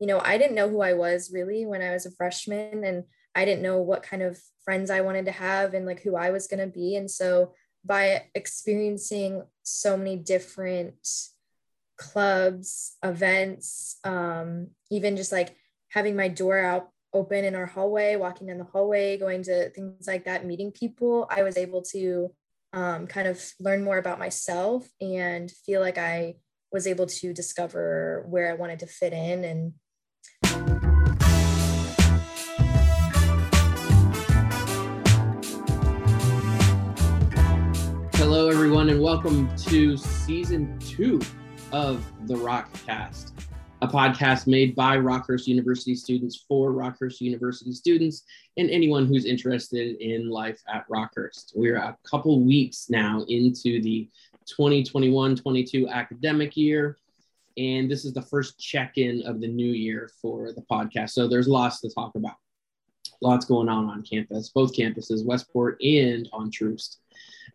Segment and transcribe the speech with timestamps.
[0.00, 3.04] you know, I didn't know who I was really when I was a freshman and
[3.34, 6.30] I didn't know what kind of friends I wanted to have and like who I
[6.30, 6.96] was going to be.
[6.96, 7.52] And so
[7.84, 11.06] by experiencing so many different
[11.96, 15.54] clubs, events, um, even just like
[15.90, 20.06] having my door out open in our hallway, walking down the hallway, going to things
[20.06, 22.32] like that, meeting people, I was able to
[22.72, 26.36] um, kind of learn more about myself and feel like I
[26.72, 29.72] was able to discover where I wanted to fit in and
[38.20, 41.20] Hello, everyone, and welcome to season two
[41.72, 43.32] of the Rockcast,
[43.82, 48.24] a podcast made by Rockhurst University students for Rockhurst University students
[48.56, 51.52] and anyone who's interested in life at Rockhurst.
[51.56, 54.08] We're a couple weeks now into the
[54.46, 56.98] 2021 22 academic year.
[57.60, 61.10] And this is the first check in of the new year for the podcast.
[61.10, 62.36] So there's lots to talk about.
[63.20, 67.00] Lots going on on campus, both campuses, Westport and on Troost.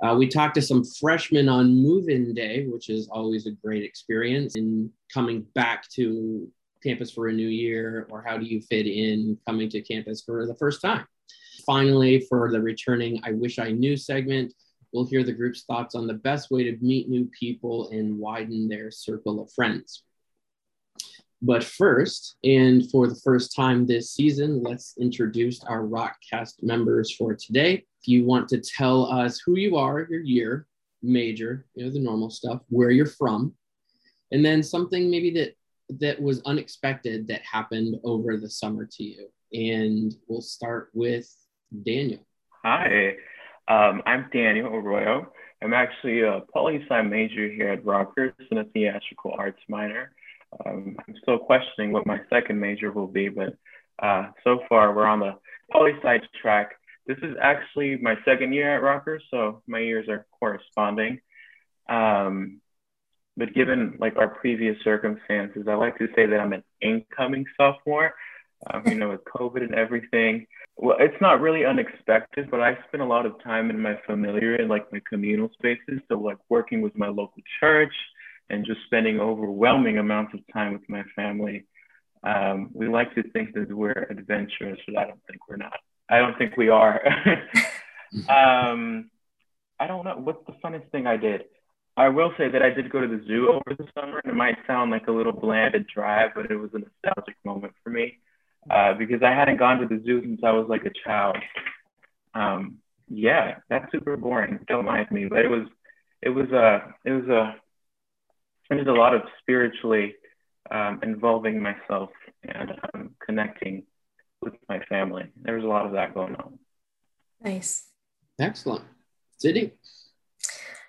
[0.03, 3.83] Uh, we talked to some freshmen on move in day, which is always a great
[3.83, 6.47] experience in coming back to
[6.83, 10.45] campus for a new year, or how do you fit in coming to campus for
[10.45, 11.07] the first time?
[11.65, 14.53] Finally, for the returning I Wish I Knew segment,
[14.95, 18.69] we'll hear the group's thoughts on the best way to meet new people and widen
[18.69, 20.03] their circle of friends.
[21.41, 27.35] But first, and for the first time this season, let's introduce our Rockcast members for
[27.35, 27.85] today.
[28.01, 30.65] If you want to tell us who you are, your year,
[31.03, 33.53] major, you know, the normal stuff, where you're from,
[34.31, 35.55] and then something maybe that
[35.99, 39.27] that was unexpected that happened over the summer to you.
[39.53, 41.31] And we'll start with
[41.83, 42.25] Daniel.
[42.63, 43.17] Hi,
[43.67, 45.31] um, I'm Daniel Arroyo.
[45.61, 50.11] I'm actually a poli sci major here at Rockhurst and a theatrical arts minor.
[50.65, 53.57] Um, I'm still questioning what my second major will be, but
[53.99, 55.35] uh, so far we're on the
[55.71, 56.71] poli sci track.
[57.07, 61.21] This is actually my second year at Rockhurst, so my years are corresponding.
[61.87, 62.61] Um,
[63.37, 68.13] but given like our previous circumstances, I like to say that I'm an incoming sophomore.
[68.73, 73.03] Um, you know, with COVID and everything, well, it's not really unexpected, but I spend
[73.03, 76.01] a lot of time in my familiar and like my communal spaces.
[76.09, 77.93] So like working with my local church,
[78.49, 81.65] and just spending overwhelming amounts of time with my family.
[82.23, 85.79] Um, we like to think that we're adventurous, but I don't think we're not.
[86.09, 87.01] I don't think we are.
[88.29, 89.09] um,
[89.79, 90.17] I don't know.
[90.17, 91.43] What's the funnest thing I did?
[91.97, 94.35] I will say that I did go to the zoo over the summer, and it
[94.35, 97.89] might sound like a little bland and dry, but it was a nostalgic moment for
[97.89, 98.19] me
[98.69, 101.37] uh, because I hadn't gone to the zoo since I was like a child.
[102.33, 102.77] Um,
[103.07, 104.59] yeah, that's super boring.
[104.67, 105.67] Don't mind me, but it was,
[106.21, 107.55] it was a, it was a
[108.71, 110.15] I did a lot of spiritually
[110.71, 112.09] um, involving myself
[112.43, 113.83] and um, connecting
[114.41, 115.25] with my family.
[115.43, 116.57] There was a lot of that going on.
[117.41, 117.89] Nice.
[118.39, 118.83] Excellent.
[119.37, 119.73] Sydney.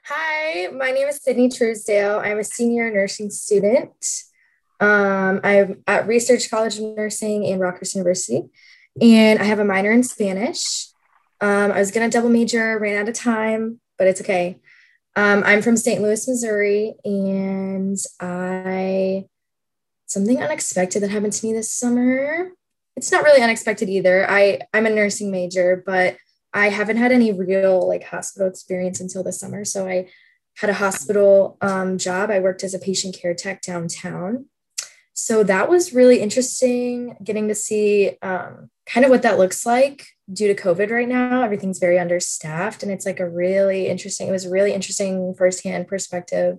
[0.05, 2.21] Hi, my name is Sydney Truesdale.
[2.21, 4.07] I'm a senior nursing student.
[4.81, 8.43] Um, I'm at Research College of Nursing in Rockhurst University,
[9.01, 10.89] and I have a minor in Spanish.
[11.41, 14.59] Um, I was going to double major, ran out of time, but it's okay.
[15.17, 16.03] Um, I'm from St.
[16.03, 19.27] Louis, Missouri, and I
[20.07, 22.51] something unexpected that happened to me this summer.
[22.97, 24.29] It's not really unexpected either.
[24.31, 26.17] I I'm a nursing major, but
[26.53, 29.65] I haven't had any real like hospital experience until this summer.
[29.65, 30.09] So I
[30.57, 32.31] had a hospital um, job.
[32.31, 34.47] I worked as a patient care tech downtown.
[35.19, 40.07] So that was really interesting getting to see um, kind of what that looks like
[40.31, 42.83] due to COVID right now, everything's very understaffed.
[42.83, 46.59] And it's like a really interesting, it was a really interesting firsthand perspective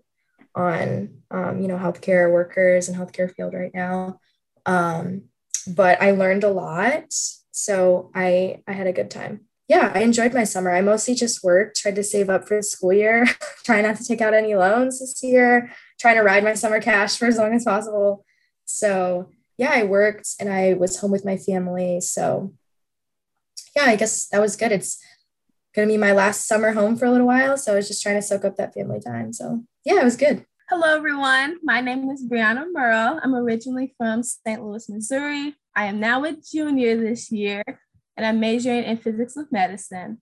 [0.56, 4.20] on, um, you know, healthcare workers and healthcare field right now.
[4.66, 5.26] Um,
[5.68, 7.14] but I learned a lot.
[7.52, 9.42] So I, I had a good time.
[9.68, 10.72] Yeah, I enjoyed my summer.
[10.72, 13.28] I mostly just worked, tried to save up for the school year,
[13.66, 17.18] trying not to take out any loans this year, trying to ride my summer cash
[17.18, 18.26] for as long as possible.
[18.68, 22.00] So yeah, I worked and I was home with my family.
[22.02, 22.54] So
[23.76, 24.72] yeah, I guess that was good.
[24.72, 25.00] It's
[25.74, 27.58] to be my last summer home for a little while.
[27.58, 29.34] So I was just trying to soak up that family time.
[29.34, 30.46] So yeah, it was good.
[30.70, 31.58] Hello, everyone.
[31.64, 33.20] My name is Brianna Murrow.
[33.24, 34.62] I'm originally from St.
[34.62, 35.56] Louis, Missouri.
[35.76, 37.64] I am now a junior this year,
[38.18, 40.22] and I'm majoring in physics of medicine.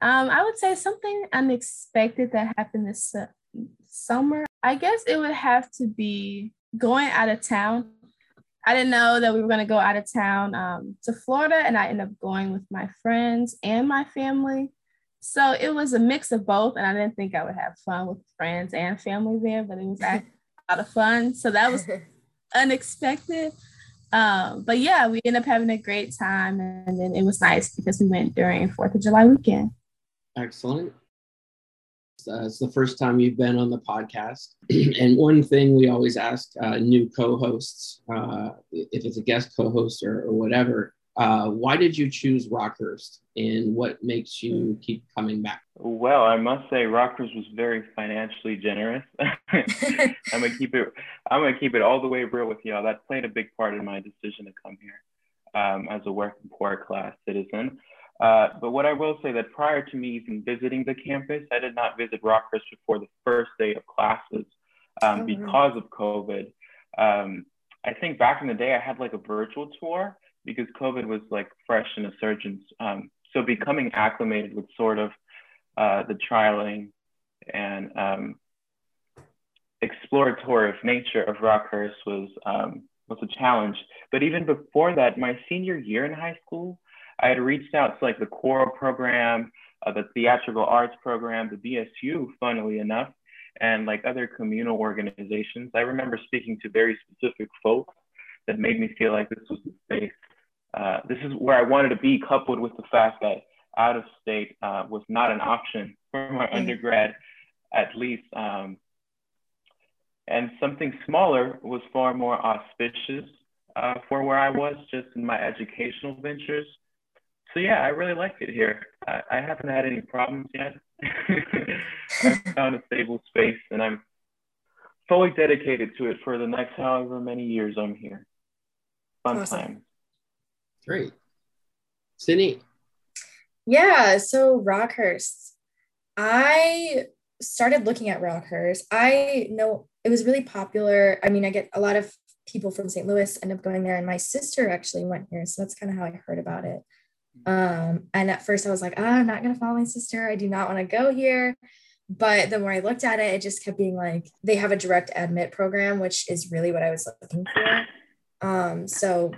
[0.00, 3.26] Um, I would say something unexpected that happened this uh,
[3.86, 4.46] summer.
[4.62, 7.90] I guess it would have to be going out of town
[8.64, 11.56] I didn't know that we were going to go out of town um, to Florida,
[11.56, 14.72] and I ended up going with my friends and my family.
[15.20, 18.06] So it was a mix of both, and I didn't think I would have fun
[18.06, 20.22] with friends and family there, but it was a
[20.70, 21.34] lot of fun.
[21.34, 21.88] So that was
[22.54, 23.52] unexpected.
[24.12, 27.74] Um, but yeah, we ended up having a great time, and then it was nice
[27.74, 29.70] because we went during Fourth of July weekend.
[30.36, 30.92] Excellent.
[32.28, 34.54] Uh, it's the first time you've been on the podcast.
[34.70, 39.54] and one thing we always ask uh, new co hosts, uh, if it's a guest
[39.56, 44.78] co host or, or, whatever, uh, why did you choose Rockhurst and what makes you
[44.80, 45.62] keep coming back?
[45.78, 49.04] Well, I must say Rockhurst was very financially generous.
[49.52, 50.92] I'm gonna keep it
[51.30, 52.82] I'm gonna keep it all the way real with y'all.
[52.84, 55.02] That played a big part in my decision to come here
[55.54, 57.78] um, as a working poor class citizen.
[58.20, 61.58] Uh, but what I will say that prior to me even visiting the campus, I
[61.58, 64.46] did not visit Rockhurst before the first day of classes
[65.02, 66.52] um, oh, because of COVID.
[66.98, 67.46] Um,
[67.84, 71.20] I think back in the day, I had like a virtual tour because COVID was
[71.30, 72.62] like fresh in a surgeon's.
[72.78, 75.10] Um, so becoming acclimated with sort of
[75.76, 76.88] uh, the trialing
[77.52, 78.34] and um,
[79.80, 83.76] exploratory nature of Rockhurst was um, was a challenge.
[84.10, 86.78] But even before that, my senior year in high school,
[87.22, 89.52] I had reached out to like the choral program,
[89.86, 93.08] uh, the theatrical arts program, the BSU, funnily enough,
[93.60, 95.70] and like other communal organizations.
[95.74, 97.94] I remember speaking to very specific folks
[98.46, 100.12] that made me feel like this was the space.
[100.74, 103.42] Uh, this is where I wanted to be, coupled with the fact that
[103.78, 106.56] out of state uh, was not an option for my mm-hmm.
[106.56, 107.14] undergrad,
[107.72, 108.24] at least.
[108.34, 108.78] Um,
[110.28, 113.28] and something smaller was far more auspicious
[113.76, 116.66] uh, for where I was just in my educational ventures
[117.54, 118.86] so yeah, I really like it here.
[119.06, 120.74] I, I haven't had any problems yet.
[122.22, 124.02] I've found a stable space, and I'm
[125.08, 128.26] fully dedicated to it for the next however many years I'm here.
[129.22, 129.58] Fun awesome.
[129.58, 129.82] time.
[130.86, 131.12] Great,
[132.16, 132.60] Sydney.
[133.66, 135.52] Yeah, so Rockhurst.
[136.16, 137.06] I
[137.40, 138.82] started looking at Rockhurst.
[138.90, 141.18] I know it was really popular.
[141.22, 142.12] I mean, I get a lot of
[142.46, 143.06] people from St.
[143.06, 145.98] Louis end up going there, and my sister actually went here, so that's kind of
[145.98, 146.82] how I heard about it.
[147.46, 150.28] Um, and at first I was like, oh, I'm not going to follow my sister.
[150.28, 151.56] I do not want to go here.
[152.08, 154.76] But the more I looked at it, it just kept being like, they have a
[154.76, 157.86] direct admit program, which is really what I was looking for.
[158.46, 159.32] Um, so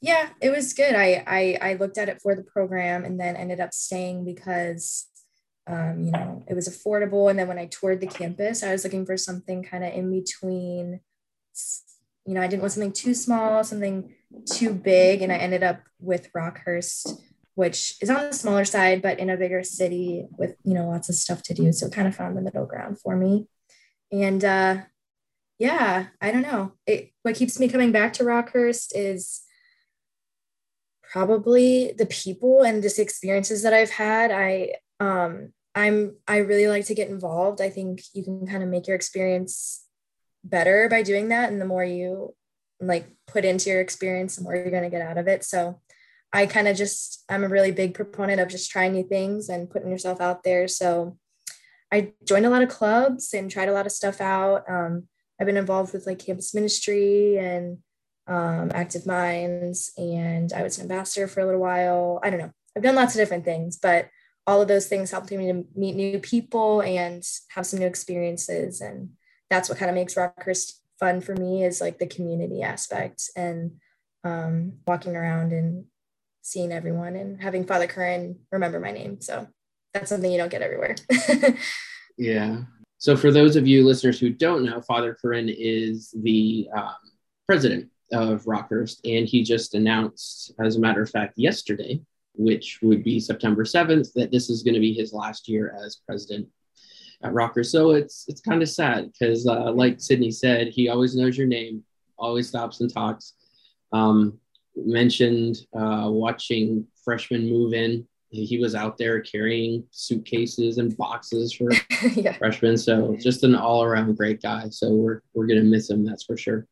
[0.00, 0.94] yeah, it was good.
[0.94, 5.06] I, I, I looked at it for the program and then ended up staying because,
[5.66, 7.28] um, you know, it was affordable.
[7.28, 10.10] And then when I toured the campus, I was looking for something kind of in
[10.10, 11.00] between,
[12.24, 14.14] you know, I didn't want something too small, something
[14.50, 15.22] too big.
[15.22, 17.20] And I ended up with Rockhurst
[17.56, 21.08] which is on the smaller side, but in a bigger city with, you know, lots
[21.08, 21.72] of stuff to do.
[21.72, 23.48] So kind of found the middle ground for me.
[24.12, 24.82] And uh,
[25.58, 26.72] yeah, I don't know.
[26.86, 29.40] It, what keeps me coming back to Rockhurst is
[31.02, 34.30] probably the people and just experiences that I've had.
[34.30, 37.62] I, um, I'm, I really like to get involved.
[37.62, 39.82] I think you can kind of make your experience
[40.44, 41.50] better by doing that.
[41.50, 42.34] And the more you
[42.82, 45.42] like put into your experience, the more you're going to get out of it.
[45.42, 45.80] So
[46.32, 49.70] I kind of just, I'm a really big proponent of just trying new things and
[49.70, 50.68] putting yourself out there.
[50.68, 51.16] So
[51.92, 54.64] I joined a lot of clubs and tried a lot of stuff out.
[54.68, 55.08] Um,
[55.40, 57.78] I've been involved with like campus ministry and
[58.26, 62.20] um, Active Minds, and I was an ambassador for a little while.
[62.22, 62.50] I don't know.
[62.76, 64.08] I've done lots of different things, but
[64.46, 68.80] all of those things helped me to meet new people and have some new experiences.
[68.80, 69.10] And
[69.50, 73.72] that's what kind of makes Rockhurst fun for me is like the community aspect and
[74.24, 75.84] um, walking around and
[76.46, 79.20] seeing everyone and having Father Curran remember my name.
[79.20, 79.48] So
[79.92, 80.94] that's something you don't get everywhere.
[82.16, 82.62] yeah.
[82.98, 86.94] So for those of you listeners who don't know, Father Curran is the um,
[87.46, 92.00] president of Rockhurst, and he just announced, as a matter of fact, yesterday,
[92.34, 96.00] which would be September 7th, that this is going to be his last year as
[96.06, 96.46] president
[97.24, 97.72] at Rockhurst.
[97.72, 101.48] So it's it's kind of sad because, uh, like Sydney said, he always knows your
[101.48, 101.82] name,
[102.16, 103.32] always stops and talks.
[103.92, 104.38] Um,
[104.76, 108.06] mentioned uh, watching freshmen move in.
[108.30, 111.70] He was out there carrying suitcases and boxes for
[112.14, 112.32] yeah.
[112.32, 112.76] freshmen.
[112.76, 114.68] So just an all around great guy.
[114.68, 116.04] So we're, we're going to miss him.
[116.04, 116.66] That's for sure.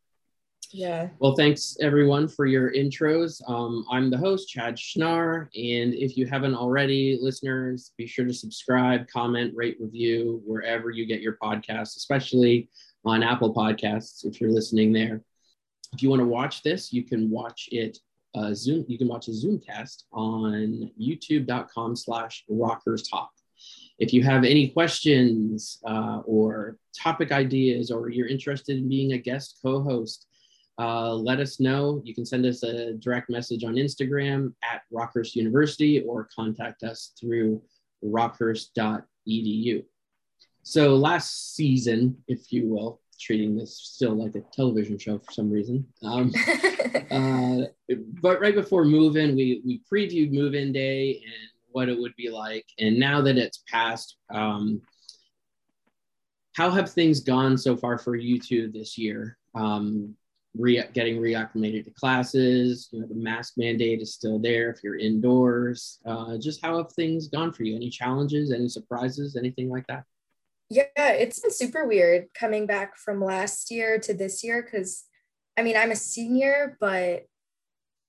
[0.75, 1.11] Yeah.
[1.21, 3.41] Well, thanks everyone for your intros.
[3.49, 5.43] Um, I'm the host, Chad Schnarr.
[5.55, 11.07] And if you haven't already, listeners, be sure to subscribe, comment, rate, review wherever you
[11.07, 12.69] get your podcasts, especially
[13.05, 15.23] on Apple Podcasts if you're listening there.
[15.95, 17.99] If you want to watch this, you can watch it
[18.35, 18.85] uh, Zoom.
[18.89, 23.31] You can watch a Zoomcast on YouTube.com slash Rockers Talk.
[24.01, 29.19] If you have any questions uh, or topic ideas, or you're interested in being a
[29.19, 30.27] guest co-host,
[30.81, 32.03] uh, let us know.
[32.05, 37.13] You can send us a direct message on Instagram at Rockhurst University or contact us
[37.19, 37.63] through
[38.05, 39.85] rockhurst.edu.
[40.65, 45.51] So last season, if you will, treating this still like a television show for some
[45.51, 45.87] reason.
[46.03, 46.33] Um,
[47.11, 47.67] uh,
[48.21, 52.15] but right before move in, we we previewed move in day and what it would
[52.17, 52.67] be like.
[52.79, 54.81] And now that it's passed, um,
[56.55, 59.39] how have things gone so far for you two this year?
[59.55, 60.15] Um,
[60.57, 64.97] re- getting reacclimated to classes, you know, the mask mandate is still there if you're
[64.97, 65.99] indoors.
[66.07, 67.75] Uh, just how have things gone for you?
[67.75, 70.05] Any challenges, any surprises, anything like that?
[70.71, 75.05] Yeah, it's been super weird coming back from last year to this year because
[75.57, 77.27] I mean, I'm a senior, but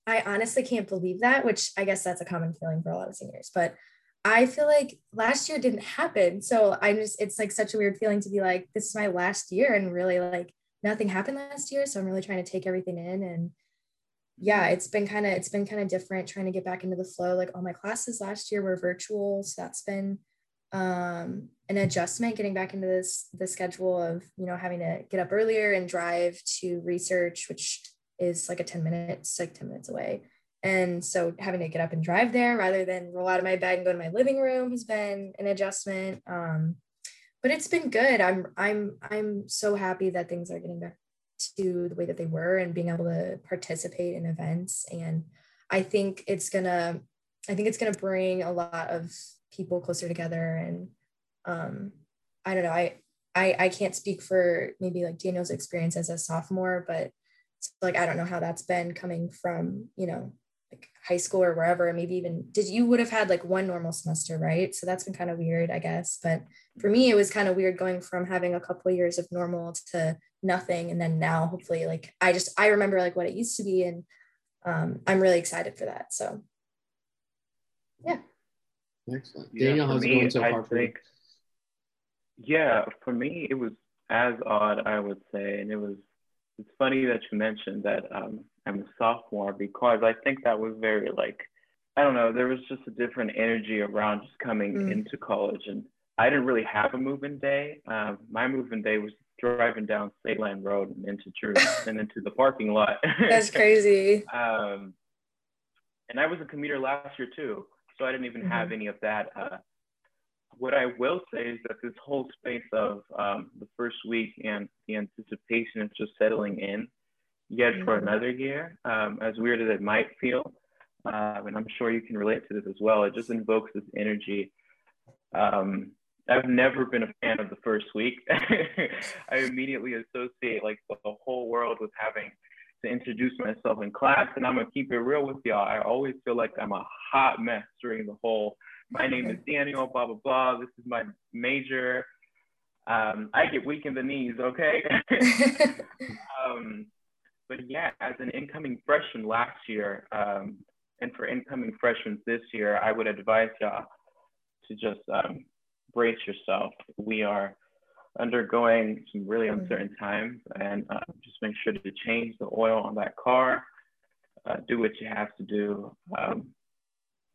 [0.06, 3.08] I honestly can't believe that, which I guess that's a common feeling for a lot
[3.08, 3.50] of seniors.
[3.54, 3.74] But
[4.24, 6.42] I feel like last year didn't happen.
[6.42, 9.06] So I just, it's like such a weird feeling to be like, this is my
[9.06, 11.86] last year and really like nothing happened last year.
[11.86, 13.22] So I'm really trying to take everything in.
[13.22, 13.50] And
[14.38, 16.96] yeah, it's been kind of, it's been kind of different trying to get back into
[16.96, 17.36] the flow.
[17.36, 19.44] Like all my classes last year were virtual.
[19.44, 20.18] So that's been
[20.72, 25.20] um, an adjustment getting back into this, the schedule of, you know, having to get
[25.20, 27.82] up earlier and drive to research, which
[28.18, 30.22] is like a 10 minutes, like 10 minutes away.
[30.62, 33.56] And so having to get up and drive there rather than roll out of my
[33.56, 36.22] bed and go to my living room has been an adjustment.
[36.26, 36.76] Um,
[37.42, 38.20] but it's been good.
[38.20, 40.96] I'm I'm I'm so happy that things are getting back
[41.58, 44.86] to the way that they were and being able to participate in events.
[44.90, 45.24] And
[45.70, 47.00] I think it's gonna
[47.48, 49.12] I think it's gonna bring a lot of
[49.52, 50.56] people closer together.
[50.56, 50.88] And
[51.46, 51.92] um,
[52.44, 52.96] I don't know, I
[53.34, 57.10] I I can't speak for maybe like Daniel's experience as a sophomore, but
[57.82, 60.32] like I don't know how that's been coming from, you know,
[60.72, 63.92] like high school or wherever, maybe even did you would have had like one normal
[63.92, 64.74] semester, right?
[64.74, 66.18] So that's been kind of weird, I guess.
[66.22, 66.42] But
[66.80, 69.28] for me, it was kind of weird going from having a couple of years of
[69.30, 70.90] normal to nothing.
[70.90, 73.84] And then now hopefully like I just I remember like what it used to be.
[73.84, 74.04] And
[74.64, 76.12] um, I'm really excited for that.
[76.12, 76.42] So
[78.04, 78.18] yeah.
[79.12, 79.54] Excellent.
[79.54, 80.92] Daniel, yeah, how's me, it going so far for you?
[82.38, 83.72] Yeah, for me it was
[84.10, 85.60] as odd, I would say.
[85.60, 85.96] And it was
[86.58, 90.74] it's funny that you mentioned that um, I'm a sophomore because I think that was
[90.80, 91.38] very like
[91.96, 94.92] I don't know there was just a different energy around just coming mm.
[94.92, 95.84] into college and
[96.18, 97.80] I didn't really have a move-in day.
[97.86, 102.20] Um, my move-in day was driving down State Line Road and into church and into
[102.22, 102.98] the parking lot.
[103.28, 104.24] That's crazy.
[104.32, 104.94] um,
[106.08, 107.66] and I was a commuter last year too,
[107.98, 108.50] so I didn't even mm-hmm.
[108.50, 109.56] have any of that uh,
[110.58, 114.68] what I will say is that this whole space of um, the first week and
[114.88, 116.88] the anticipation of just settling in
[117.48, 117.84] yet mm-hmm.
[117.84, 120.52] for another year, um, as weird as it might feel,
[121.06, 123.84] uh, and I'm sure you can relate to this as well, it just invokes this
[123.96, 124.52] energy.
[125.34, 125.92] Um,
[126.28, 128.14] I've never been a fan of the first week.
[128.30, 132.30] I immediately associate like the whole world with having
[132.84, 135.66] to introduce myself in class, and I'm gonna keep it real with y'all.
[135.66, 138.56] I always feel like I'm a hot mess during the whole
[138.90, 140.58] my name is Daniel, blah, blah, blah.
[140.58, 141.02] This is my
[141.32, 142.06] major.
[142.86, 144.82] Um, I get weak in the knees, okay?
[146.46, 146.86] um,
[147.48, 150.56] but yeah, as an incoming freshman last year, um,
[151.00, 153.86] and for incoming freshmen this year, I would advise y'all
[154.68, 155.44] to just um,
[155.92, 156.72] brace yourself.
[156.96, 157.56] We are
[158.18, 159.60] undergoing some really mm-hmm.
[159.60, 163.64] uncertain times, and uh, just make sure to change the oil on that car.
[164.48, 165.94] Uh, do what you have to do.
[166.16, 166.46] Um,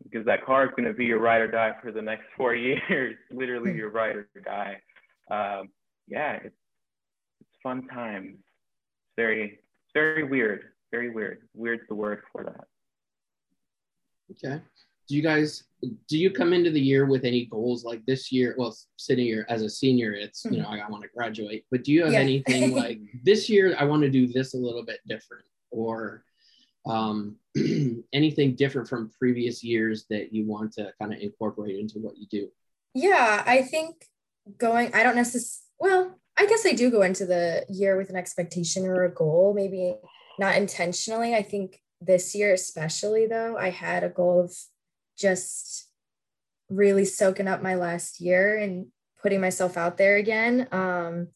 [0.03, 2.55] because that car is going to be your ride or die for the next four
[2.89, 4.77] years, literally your ride or die.
[5.29, 5.70] Um,
[6.08, 6.55] yeah, it's
[7.39, 8.36] it's fun times.
[8.36, 9.60] It's very
[9.93, 11.39] very weird, very weird.
[11.53, 12.65] Weird's the word for that.
[14.31, 14.62] Okay.
[15.08, 15.63] Do you guys
[16.08, 18.55] do you come into the year with any goals like this year?
[18.58, 21.84] Well, sitting here as a senior, it's you know I, I want to graduate, but
[21.84, 22.20] do you have yeah.
[22.20, 23.75] anything like this year?
[23.77, 26.24] I want to do this a little bit different, or
[26.85, 27.38] um,
[28.13, 32.27] anything different from previous years that you want to kind of incorporate into what you
[32.27, 32.50] do?
[32.93, 34.05] Yeah, I think
[34.57, 38.15] going, I don't necessarily, well, I guess I do go into the year with an
[38.15, 39.95] expectation or a goal, maybe
[40.39, 41.35] not intentionally.
[41.35, 44.55] I think this year, especially though, I had a goal of
[45.17, 45.88] just
[46.69, 48.88] really soaking up my last year and
[49.21, 50.67] putting myself out there again.
[50.71, 51.27] Um,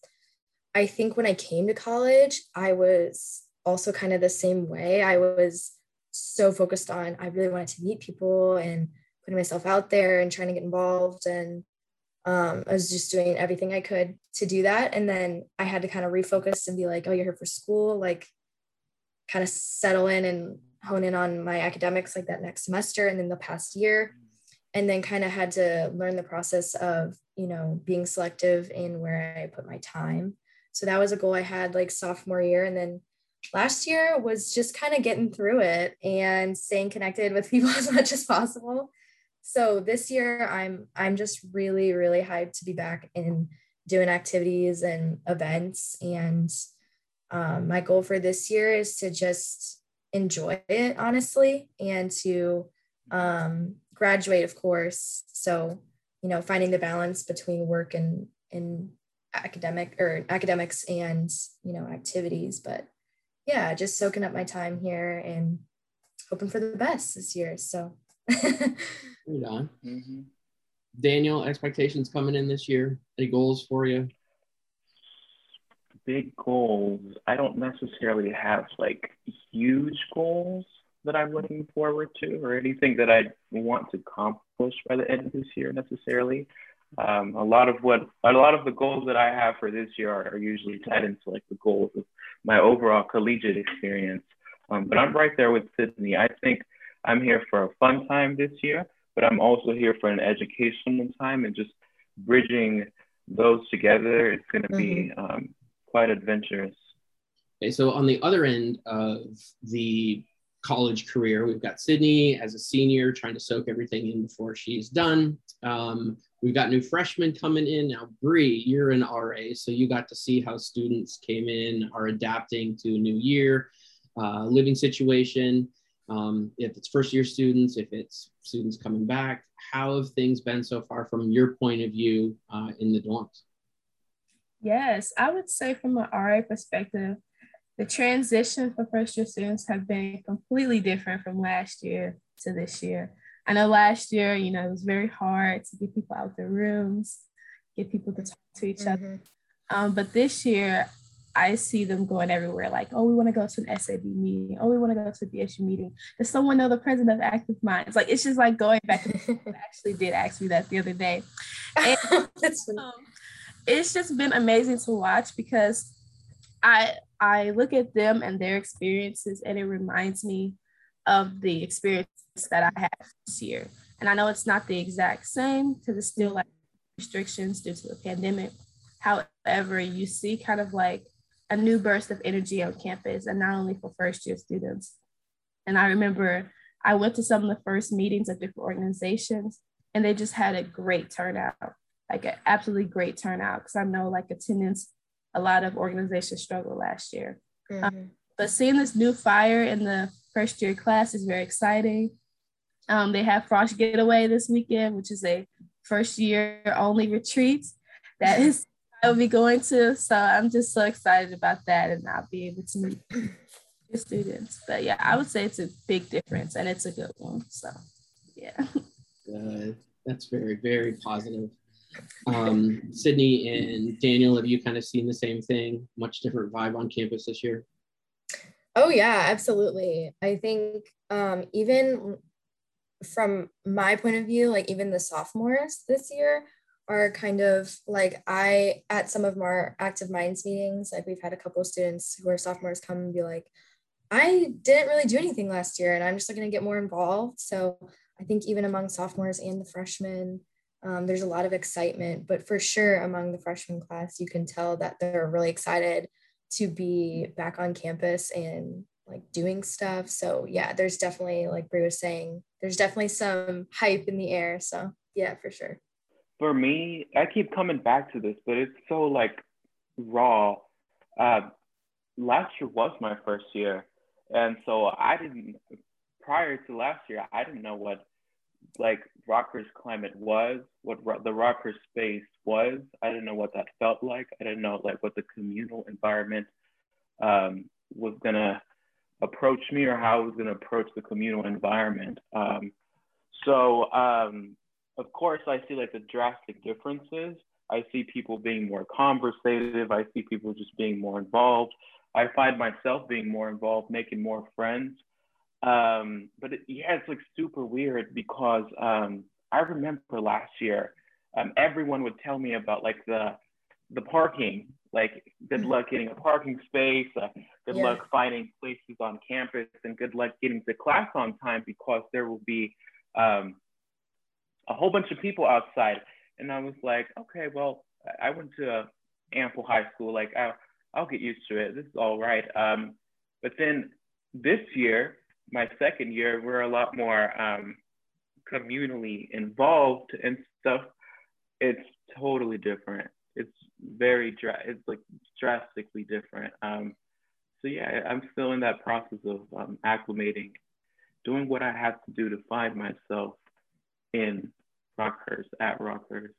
[0.74, 5.02] I think when I came to college, I was also kind of the same way.
[5.02, 5.72] I was
[6.12, 8.90] so focused on, I really wanted to meet people and
[9.24, 11.26] putting myself out there and trying to get involved.
[11.26, 11.64] And
[12.26, 14.94] um, I was just doing everything I could to do that.
[14.94, 17.46] And then I had to kind of refocus and be like, oh, you're here for
[17.46, 18.28] school, like
[19.28, 23.20] kind of settle in and hone in on my academics like that next semester and
[23.20, 24.16] then the past year.
[24.74, 29.00] And then kind of had to learn the process of, you know, being selective in
[29.00, 30.36] where I put my time.
[30.74, 32.66] So that was a goal I had like sophomore year.
[32.66, 33.00] And then
[33.54, 37.92] last year was just kind of getting through it and staying connected with people as
[37.92, 38.92] much as possible.
[39.42, 43.50] So this year I'm I'm just really really hyped to be back in
[43.88, 45.98] doing activities and events.
[46.02, 46.52] And
[47.32, 49.82] um, my goal for this year is to just
[50.14, 52.66] enjoy it, honestly, and to
[53.12, 55.24] um, graduate, of course.
[55.28, 55.80] So,
[56.22, 58.90] you know, finding the balance between work and, and
[59.34, 61.30] academic or academics and,
[61.64, 62.60] you know, activities.
[62.60, 62.88] But
[63.46, 65.60] yeah, just soaking up my time here and
[66.30, 67.58] hoping for the best this year.
[67.58, 67.94] So,
[68.30, 69.70] right on.
[69.86, 70.22] Mm-hmm.
[71.00, 73.00] Daniel, expectations coming in this year?
[73.20, 74.10] Any goals for you?
[76.06, 77.02] Big goals.
[77.28, 79.12] I don't necessarily have like
[79.52, 80.66] huge goals
[81.04, 85.28] that I'm looking forward to or anything that I want to accomplish by the end
[85.28, 86.48] of this year necessarily.
[86.98, 89.90] Um, a lot of what a lot of the goals that I have for this
[89.98, 92.06] year are, are usually tied into like the goals of
[92.44, 94.24] my overall collegiate experience.
[94.70, 96.16] Um, but I'm right there with Sydney.
[96.16, 96.62] I think
[97.04, 101.08] I'm here for a fun time this year, but I'm also here for an educational
[101.20, 101.72] time and just
[102.18, 102.86] bridging
[103.28, 104.32] those together.
[104.32, 104.78] It's going to mm-hmm.
[104.78, 105.50] be um,
[105.88, 106.76] quite adventurous.
[107.62, 109.22] Okay, so on the other end of
[109.64, 110.24] the
[110.64, 114.90] college career, we've got Sydney as a senior trying to soak everything in before she's
[114.90, 115.38] done.
[115.64, 118.08] Um, we've got new freshmen coming in now.
[118.22, 122.78] Bree, you're an RA, so you got to see how students came in, are adapting
[122.78, 123.72] to a new year,
[124.18, 125.68] uh, living situation
[126.10, 130.64] um, if it's first year students, if it's students coming back, how have things been
[130.64, 133.42] so far from your point of view uh, in the dorms?
[134.62, 137.18] Yes, I would say from an RA perspective,
[137.78, 142.82] the transition for first year students have been completely different from last year to this
[142.82, 143.12] year.
[143.48, 146.36] I know last year, you know, it was very hard to get people out of
[146.36, 147.20] their rooms,
[147.78, 148.94] get people to talk to each mm-hmm.
[148.94, 149.22] other.
[149.70, 150.90] Um, but this year,
[151.36, 154.58] I see them going everywhere, like, oh, we want to go to an SAB meeting.
[154.60, 155.94] Oh, we want to go to a BSU meeting.
[156.18, 157.96] Does someone know the president of Active Minds?
[157.96, 159.06] Like, it's just like going back.
[159.28, 161.24] actually did ask me that the other day.
[161.78, 161.98] And,
[162.80, 162.94] um,
[163.68, 165.92] it's just been amazing to watch because
[166.64, 170.54] I I look at them and their experiences, and it reminds me
[171.08, 172.08] of the experience
[172.52, 172.90] that I had
[173.26, 173.68] this year.
[174.00, 176.48] And I know it's not the exact same because it's still like
[176.98, 178.52] restrictions due to the pandemic.
[179.00, 181.06] However, you see kind of like
[181.50, 184.96] a new burst of energy on campus and not only for first year students.
[185.68, 186.52] And I remember
[186.84, 189.60] I went to some of the first meetings of different organizations
[189.94, 191.56] and they just had a great turnout,
[192.12, 193.62] like an absolutely great turnout.
[193.62, 194.92] Cause I know like attendance,
[195.34, 197.40] a lot of organizations struggled last year.
[197.72, 197.84] Mm-hmm.
[197.84, 202.12] Um, but seeing this new fire in the first year class is very exciting.
[202.88, 205.48] Um, they have Frosh Getaway this weekend, which is a
[205.82, 207.66] first year only retreat
[208.20, 208.66] that is
[209.04, 209.96] I will be going to.
[209.96, 213.00] So I'm just so excited about that and I'll be able to meet
[213.92, 214.62] the students.
[214.68, 217.44] But yeah, I would say it's a big difference and it's a good one.
[217.50, 217.70] So
[218.36, 218.58] yeah.
[219.28, 219.72] Uh,
[220.06, 221.50] that's very, very positive.
[222.28, 225.88] Um, Sydney and Daniel, have you kind of seen the same thing?
[225.98, 227.66] Much different vibe on campus this year?
[228.76, 230.12] Oh yeah, absolutely.
[230.22, 232.18] I think um, even
[233.14, 236.46] from my point of view, like even the sophomores this year
[236.88, 241.34] are kind of like I at some of our active minds meetings, like we've had
[241.34, 243.46] a couple of students who are sophomores come and be like,
[244.12, 247.40] I didn't really do anything last year and I'm just looking to get more involved.
[247.40, 247.78] So
[248.20, 250.42] I think even among sophomores and the freshmen,
[250.86, 254.46] um, there's a lot of excitement, but for sure among the freshman class, you can
[254.46, 256.08] tell that they're really excited
[256.58, 260.10] to be back on campus and like doing stuff.
[260.10, 264.60] So yeah, there's definitely, like Brie was saying, there's definitely some hype in the air.
[264.60, 265.80] So yeah, for sure
[266.40, 269.42] for me, I keep coming back to this, but it's so like
[269.98, 270.56] raw.
[271.20, 271.42] Uh,
[272.18, 273.86] last year was my first year,
[274.32, 275.56] and so I didn't.
[276.22, 278.06] Prior to last year, I didn't know what
[278.78, 282.80] like Rockhurst climate was, what ro- the Rocker space was.
[283.02, 284.28] I didn't know what that felt like.
[284.40, 286.48] I didn't know like what the communal environment
[287.22, 288.62] um, was gonna
[289.22, 292.18] approach me or how I was gonna approach the communal environment.
[292.36, 292.72] Um,
[293.46, 294.56] so um,
[294.98, 297.36] of course, I see like the drastic differences.
[297.72, 299.92] I see people being more conversative.
[299.92, 301.74] I see people just being more involved.
[302.16, 304.94] I find myself being more involved, making more friends.
[305.64, 310.94] Um, but it, yeah, it's like super weird because um, I remember last year,
[311.38, 313.36] um, everyone would tell me about like the
[313.92, 314.68] the parking.
[314.94, 315.72] Like, good mm-hmm.
[315.72, 317.08] luck getting a parking space.
[317.22, 317.28] Uh,
[317.66, 317.84] good yeah.
[317.84, 322.28] luck finding places on campus, and good luck getting to class on time because there
[322.30, 322.74] will be
[323.16, 323.56] um,
[324.70, 325.98] a whole bunch of people outside.
[326.40, 327.84] And I was like, okay, well,
[328.22, 328.86] I went to
[329.34, 330.14] Ample High School.
[330.14, 330.56] Like, I'll,
[330.94, 331.76] I'll get used to it.
[331.76, 332.46] This is all right.
[332.56, 332.96] Um,
[333.44, 333.92] but then
[334.34, 335.18] this year,
[335.52, 337.76] my second year, we're a lot more um,
[338.52, 340.82] communally involved and stuff.
[341.62, 341.88] It's
[342.20, 343.10] totally different.
[343.36, 343.52] It's
[343.98, 345.00] very dra- it's like
[345.40, 346.54] drastically different.
[346.62, 346.96] Um,
[347.62, 350.52] so yeah, I'm still in that process of um, acclimating,
[351.24, 353.34] doing what I have to do to find myself
[354.14, 354.52] in
[355.00, 356.34] Rockhurst at Rockhurst.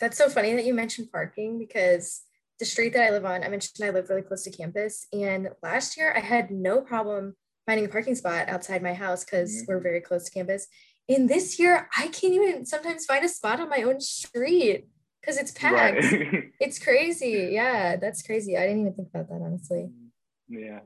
[0.00, 2.22] That's so funny that you mentioned parking because
[2.60, 5.06] the street that I live on, I mentioned I live really close to campus.
[5.12, 7.34] And last year I had no problem
[7.68, 9.64] finding a parking spot outside my house because mm-hmm.
[9.68, 10.68] we're very close to campus.
[11.06, 14.88] And this year I can't even sometimes find a spot on my own street
[15.20, 16.02] because it's packed.
[16.02, 16.44] Right.
[16.60, 17.50] it's crazy.
[17.52, 18.56] Yeah, that's crazy.
[18.56, 19.90] I didn't even think about that honestly.
[20.48, 20.80] Yeah.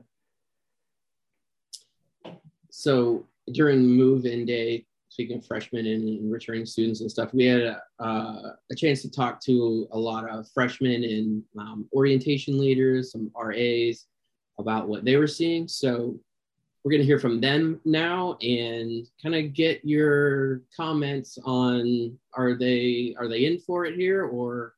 [2.69, 7.81] So during move-in day, speaking of freshmen and, returning students and stuff, we had a,
[8.03, 13.31] uh, a, chance to talk to a lot of freshmen and um, orientation leaders, some
[13.41, 14.07] RAs
[14.59, 15.67] about what they were seeing.
[15.67, 16.19] So
[16.83, 22.55] we're going to hear from them now and kind of get your comments on are
[22.55, 24.73] they are they in for it here or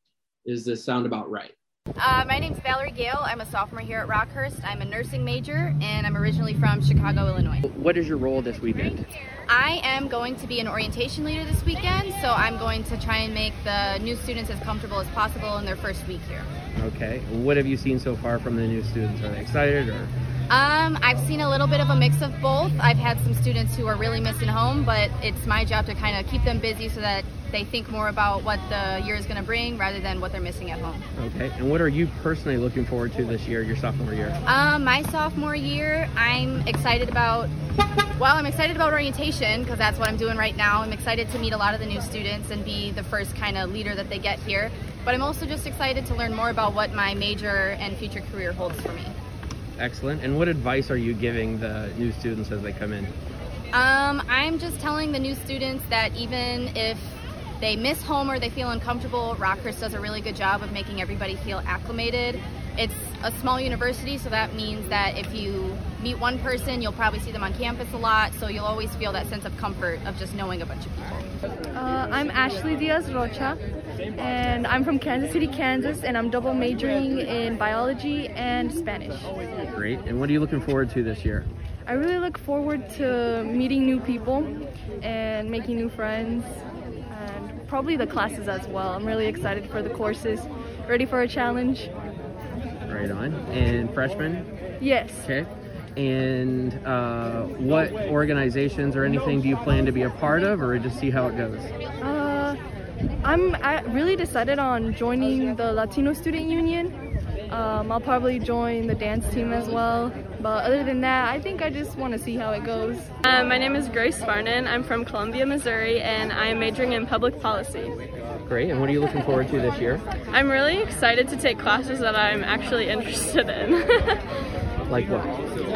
[0.46, 1.54] is this sound about right?
[1.98, 3.20] Uh, my is Valerie Gale.
[3.22, 4.63] I'm a sophomore here at Rockhurst.
[4.65, 7.62] I'm a nursing major and I'm originally from Chicago, Illinois.
[7.76, 9.06] What is your role this weekend?
[9.48, 13.18] I am going to be an orientation leader this weekend, so I'm going to try
[13.18, 16.44] and make the new students as comfortable as possible in their first week here.
[16.80, 17.20] Okay.
[17.32, 19.22] What have you seen so far from the new students?
[19.22, 20.08] Are they excited or?
[20.50, 22.72] Um, I've seen a little bit of a mix of both.
[22.80, 26.24] I've had some students who are really missing home, but it's my job to kind
[26.24, 29.38] of keep them busy so that they think more about what the year is going
[29.38, 31.02] to bring rather than what they're missing at home.
[31.20, 31.50] Okay.
[31.58, 34.40] And what are you personally looking forward to this year, your sophomore year?
[34.46, 37.50] Um, my sophomore year, I'm excited about.
[38.20, 40.82] Well, I'm excited about orientation because that's what I'm doing right now.
[40.82, 43.58] I'm excited to meet a lot of the new students and be the first kind
[43.58, 44.72] of leader that they get here.
[45.04, 48.54] But I'm also just excited to learn more about what my major and future career
[48.54, 49.06] holds for me.
[49.80, 50.24] Excellent.
[50.24, 53.06] And what advice are you giving the new students as they come in?
[53.74, 56.98] Um, I'm just telling the new students that even if
[57.60, 61.02] they miss home or they feel uncomfortable, Rockhurst does a really good job of making
[61.02, 62.40] everybody feel acclimated.
[62.78, 67.20] It's a small university, so that means that if you meet one person, you'll probably
[67.20, 70.15] see them on campus a lot, so you'll always feel that sense of comfort of
[70.20, 71.76] just knowing a bunch of people.
[71.76, 73.58] Uh, I'm Ashley Diaz Rocha,
[74.20, 79.20] and I'm from Kansas City, Kansas, and I'm double majoring in biology and Spanish.
[79.74, 79.98] Great.
[80.02, 81.44] And what are you looking forward to this year?
[81.88, 84.46] I really look forward to meeting new people
[85.02, 86.46] and making new friends
[87.10, 88.89] and probably the classes as well.
[88.89, 90.39] I'm really excited for the courses.
[90.88, 91.89] Ready for a challenge?
[92.88, 93.34] Right on.
[93.50, 94.78] And freshmen?
[94.80, 95.10] Yes.
[95.24, 95.48] Okay.
[95.98, 100.78] And uh, what organizations or anything do you plan to be a part of or
[100.78, 101.60] just see how it goes?
[102.02, 102.56] Uh,
[103.24, 107.50] I'm I really decided on joining the Latino Student Union.
[107.52, 110.12] Um, I'll probably join the dance team as well.
[110.42, 112.98] But other than that, I think I just want to see how it goes.
[113.24, 114.68] Um, my name is Grace Farnan.
[114.68, 117.92] I'm from Columbia, Missouri, and I am majoring in public policy.
[118.48, 118.70] Great.
[118.70, 120.00] And what are you looking forward to this year?
[120.30, 124.62] I'm really excited to take classes that I'm actually interested in.
[124.89, 125.26] like what?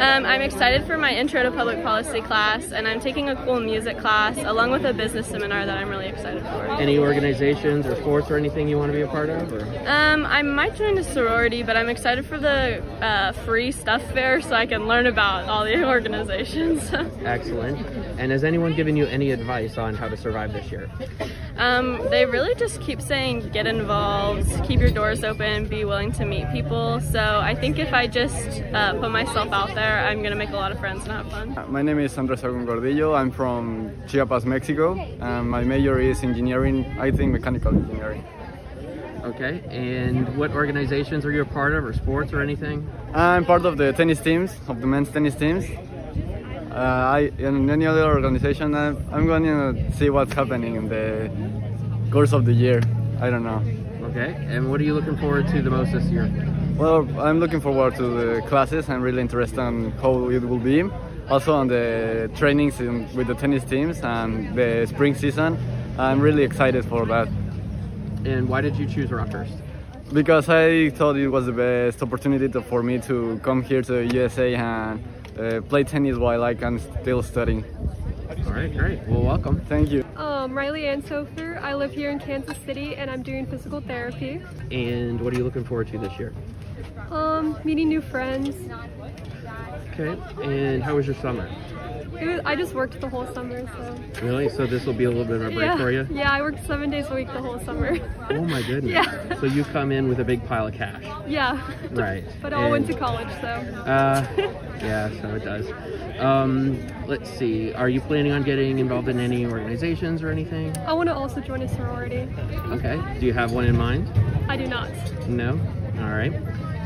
[0.00, 3.60] Um, I'm excited for my intro to public policy class, and I'm taking a cool
[3.60, 6.66] music class along with a business seminar that I'm really excited for.
[6.80, 9.52] Any organizations or sports or anything you want to be a part of?
[9.86, 14.40] Um, I might join a sorority, but I'm excited for the uh, free stuff fair
[14.40, 16.90] so I can learn about all the organizations.
[17.24, 17.78] Excellent.
[18.20, 20.90] And has anyone given you any advice on how to survive this year?
[21.56, 26.26] Um, they really just keep saying get involved, keep your doors open, be willing to
[26.26, 27.00] meet people.
[27.00, 30.50] So I think if I just uh, put myself out there, I'm going to make
[30.50, 31.56] a lot of friends and have fun.
[31.56, 33.18] Uh, my name is Andres Agun Gordillo.
[33.18, 34.98] I'm from Chiapas, Mexico.
[34.98, 38.22] And my major is engineering, I think mechanical engineering.
[39.24, 42.86] Okay, and what organizations are you a part of, or sports or anything?
[43.14, 45.64] I'm part of the tennis teams, of the men's tennis teams.
[46.70, 51.30] Uh, I in any other organization, I'm, I'm going to see what's happening in the
[52.12, 52.80] course of the year.
[53.20, 53.62] I don't know.
[54.10, 56.30] Okay, and what are you looking forward to the most this year?
[56.76, 58.88] Well, I'm looking forward to the classes.
[58.88, 60.84] I'm really interested in how it will be.
[61.28, 65.58] Also on the trainings in, with the tennis teams and the spring season.
[65.98, 67.28] I'm really excited for that.
[68.24, 69.60] And why did you choose Rockhurst?
[70.12, 74.04] Because I thought it was the best opportunity to, for me to come here to
[74.06, 75.04] USA and
[75.40, 77.64] uh, play tennis while I can still studying.
[78.46, 79.00] All right, great.
[79.06, 79.60] Well, welcome.
[79.62, 80.04] Thank you.
[80.16, 81.60] Um, Riley Ann Sofer.
[81.60, 84.42] I live here in Kansas City and I'm doing physical therapy.
[84.70, 86.32] And what are you looking forward to this year?
[87.10, 88.56] Um, meeting new friends.
[89.92, 90.20] Okay.
[90.42, 91.50] And how was your summer?
[92.18, 94.22] It was, I just worked the whole summer, so.
[94.22, 94.48] Really?
[94.48, 95.76] So this will be a little bit of a break yeah.
[95.76, 96.06] for you?
[96.10, 97.98] Yeah, I worked seven days a week the whole summer.
[98.30, 98.92] Oh my goodness.
[98.92, 99.40] Yeah.
[99.40, 101.04] So you come in with a big pile of cash.
[101.26, 101.60] yeah.
[101.90, 102.24] Right.
[102.42, 103.48] But I went to college, so.
[103.48, 104.26] Uh,
[104.80, 105.66] yeah, so it does.
[106.18, 107.72] Um, let's see.
[107.74, 110.76] Are you planning on getting involved in any organizations or anything?
[110.78, 112.28] I want to also join a sorority.
[112.70, 113.00] Okay.
[113.20, 114.10] Do you have one in mind?
[114.48, 114.90] I do not.
[115.28, 115.60] No?
[116.00, 116.32] All right.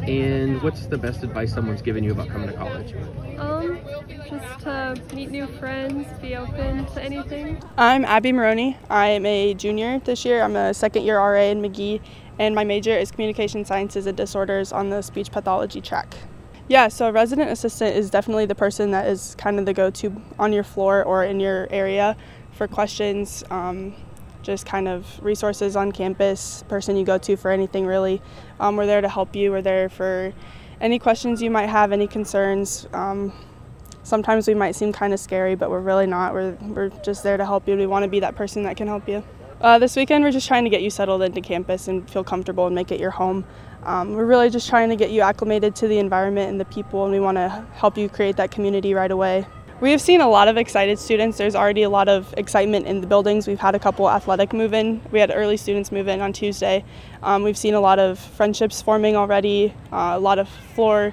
[0.07, 2.95] And what's the best advice someone's given you about coming to college?
[3.39, 3.81] Um,
[4.29, 7.63] just to meet new friends, be open to anything.
[7.79, 8.77] I'm Abby Maroney.
[8.91, 10.43] I am a junior this year.
[10.43, 12.03] I'm a second year RA in McGee,
[12.39, 16.15] and my major is communication sciences and disorders on the speech pathology track.
[16.69, 19.91] Yeah, so a resident assistant is definitely the person that is kind of the go
[19.91, 22.15] to on your floor or in your area
[22.53, 23.95] for questions, um,
[24.45, 28.23] just kind of resources on campus, person you go to for anything really.
[28.61, 30.33] Um, we're there to help you, we're there for
[30.81, 32.87] any questions you might have, any concerns.
[32.93, 33.33] Um,
[34.05, 36.35] sometimes we might seem kind of scary, but we're really not.
[36.35, 37.77] We're, we're just there to help you.
[37.77, 39.25] We want to be that person that can help you.
[39.61, 42.67] Uh, this weekend, we're just trying to get you settled into campus and feel comfortable
[42.67, 43.45] and make it your home.
[43.85, 47.05] Um, we're really just trying to get you acclimated to the environment and the people,
[47.05, 49.47] and we want to help you create that community right away.
[49.81, 51.37] We have seen a lot of excited students.
[51.37, 53.49] There's already a lot of excitement in the buildings.
[53.49, 55.03] We've had a couple athletic move in.
[55.11, 56.85] We had early students move in on Tuesday.
[57.25, 59.75] Um, we've seen a lot of friendships forming already.
[59.93, 61.13] Uh, a lot of floor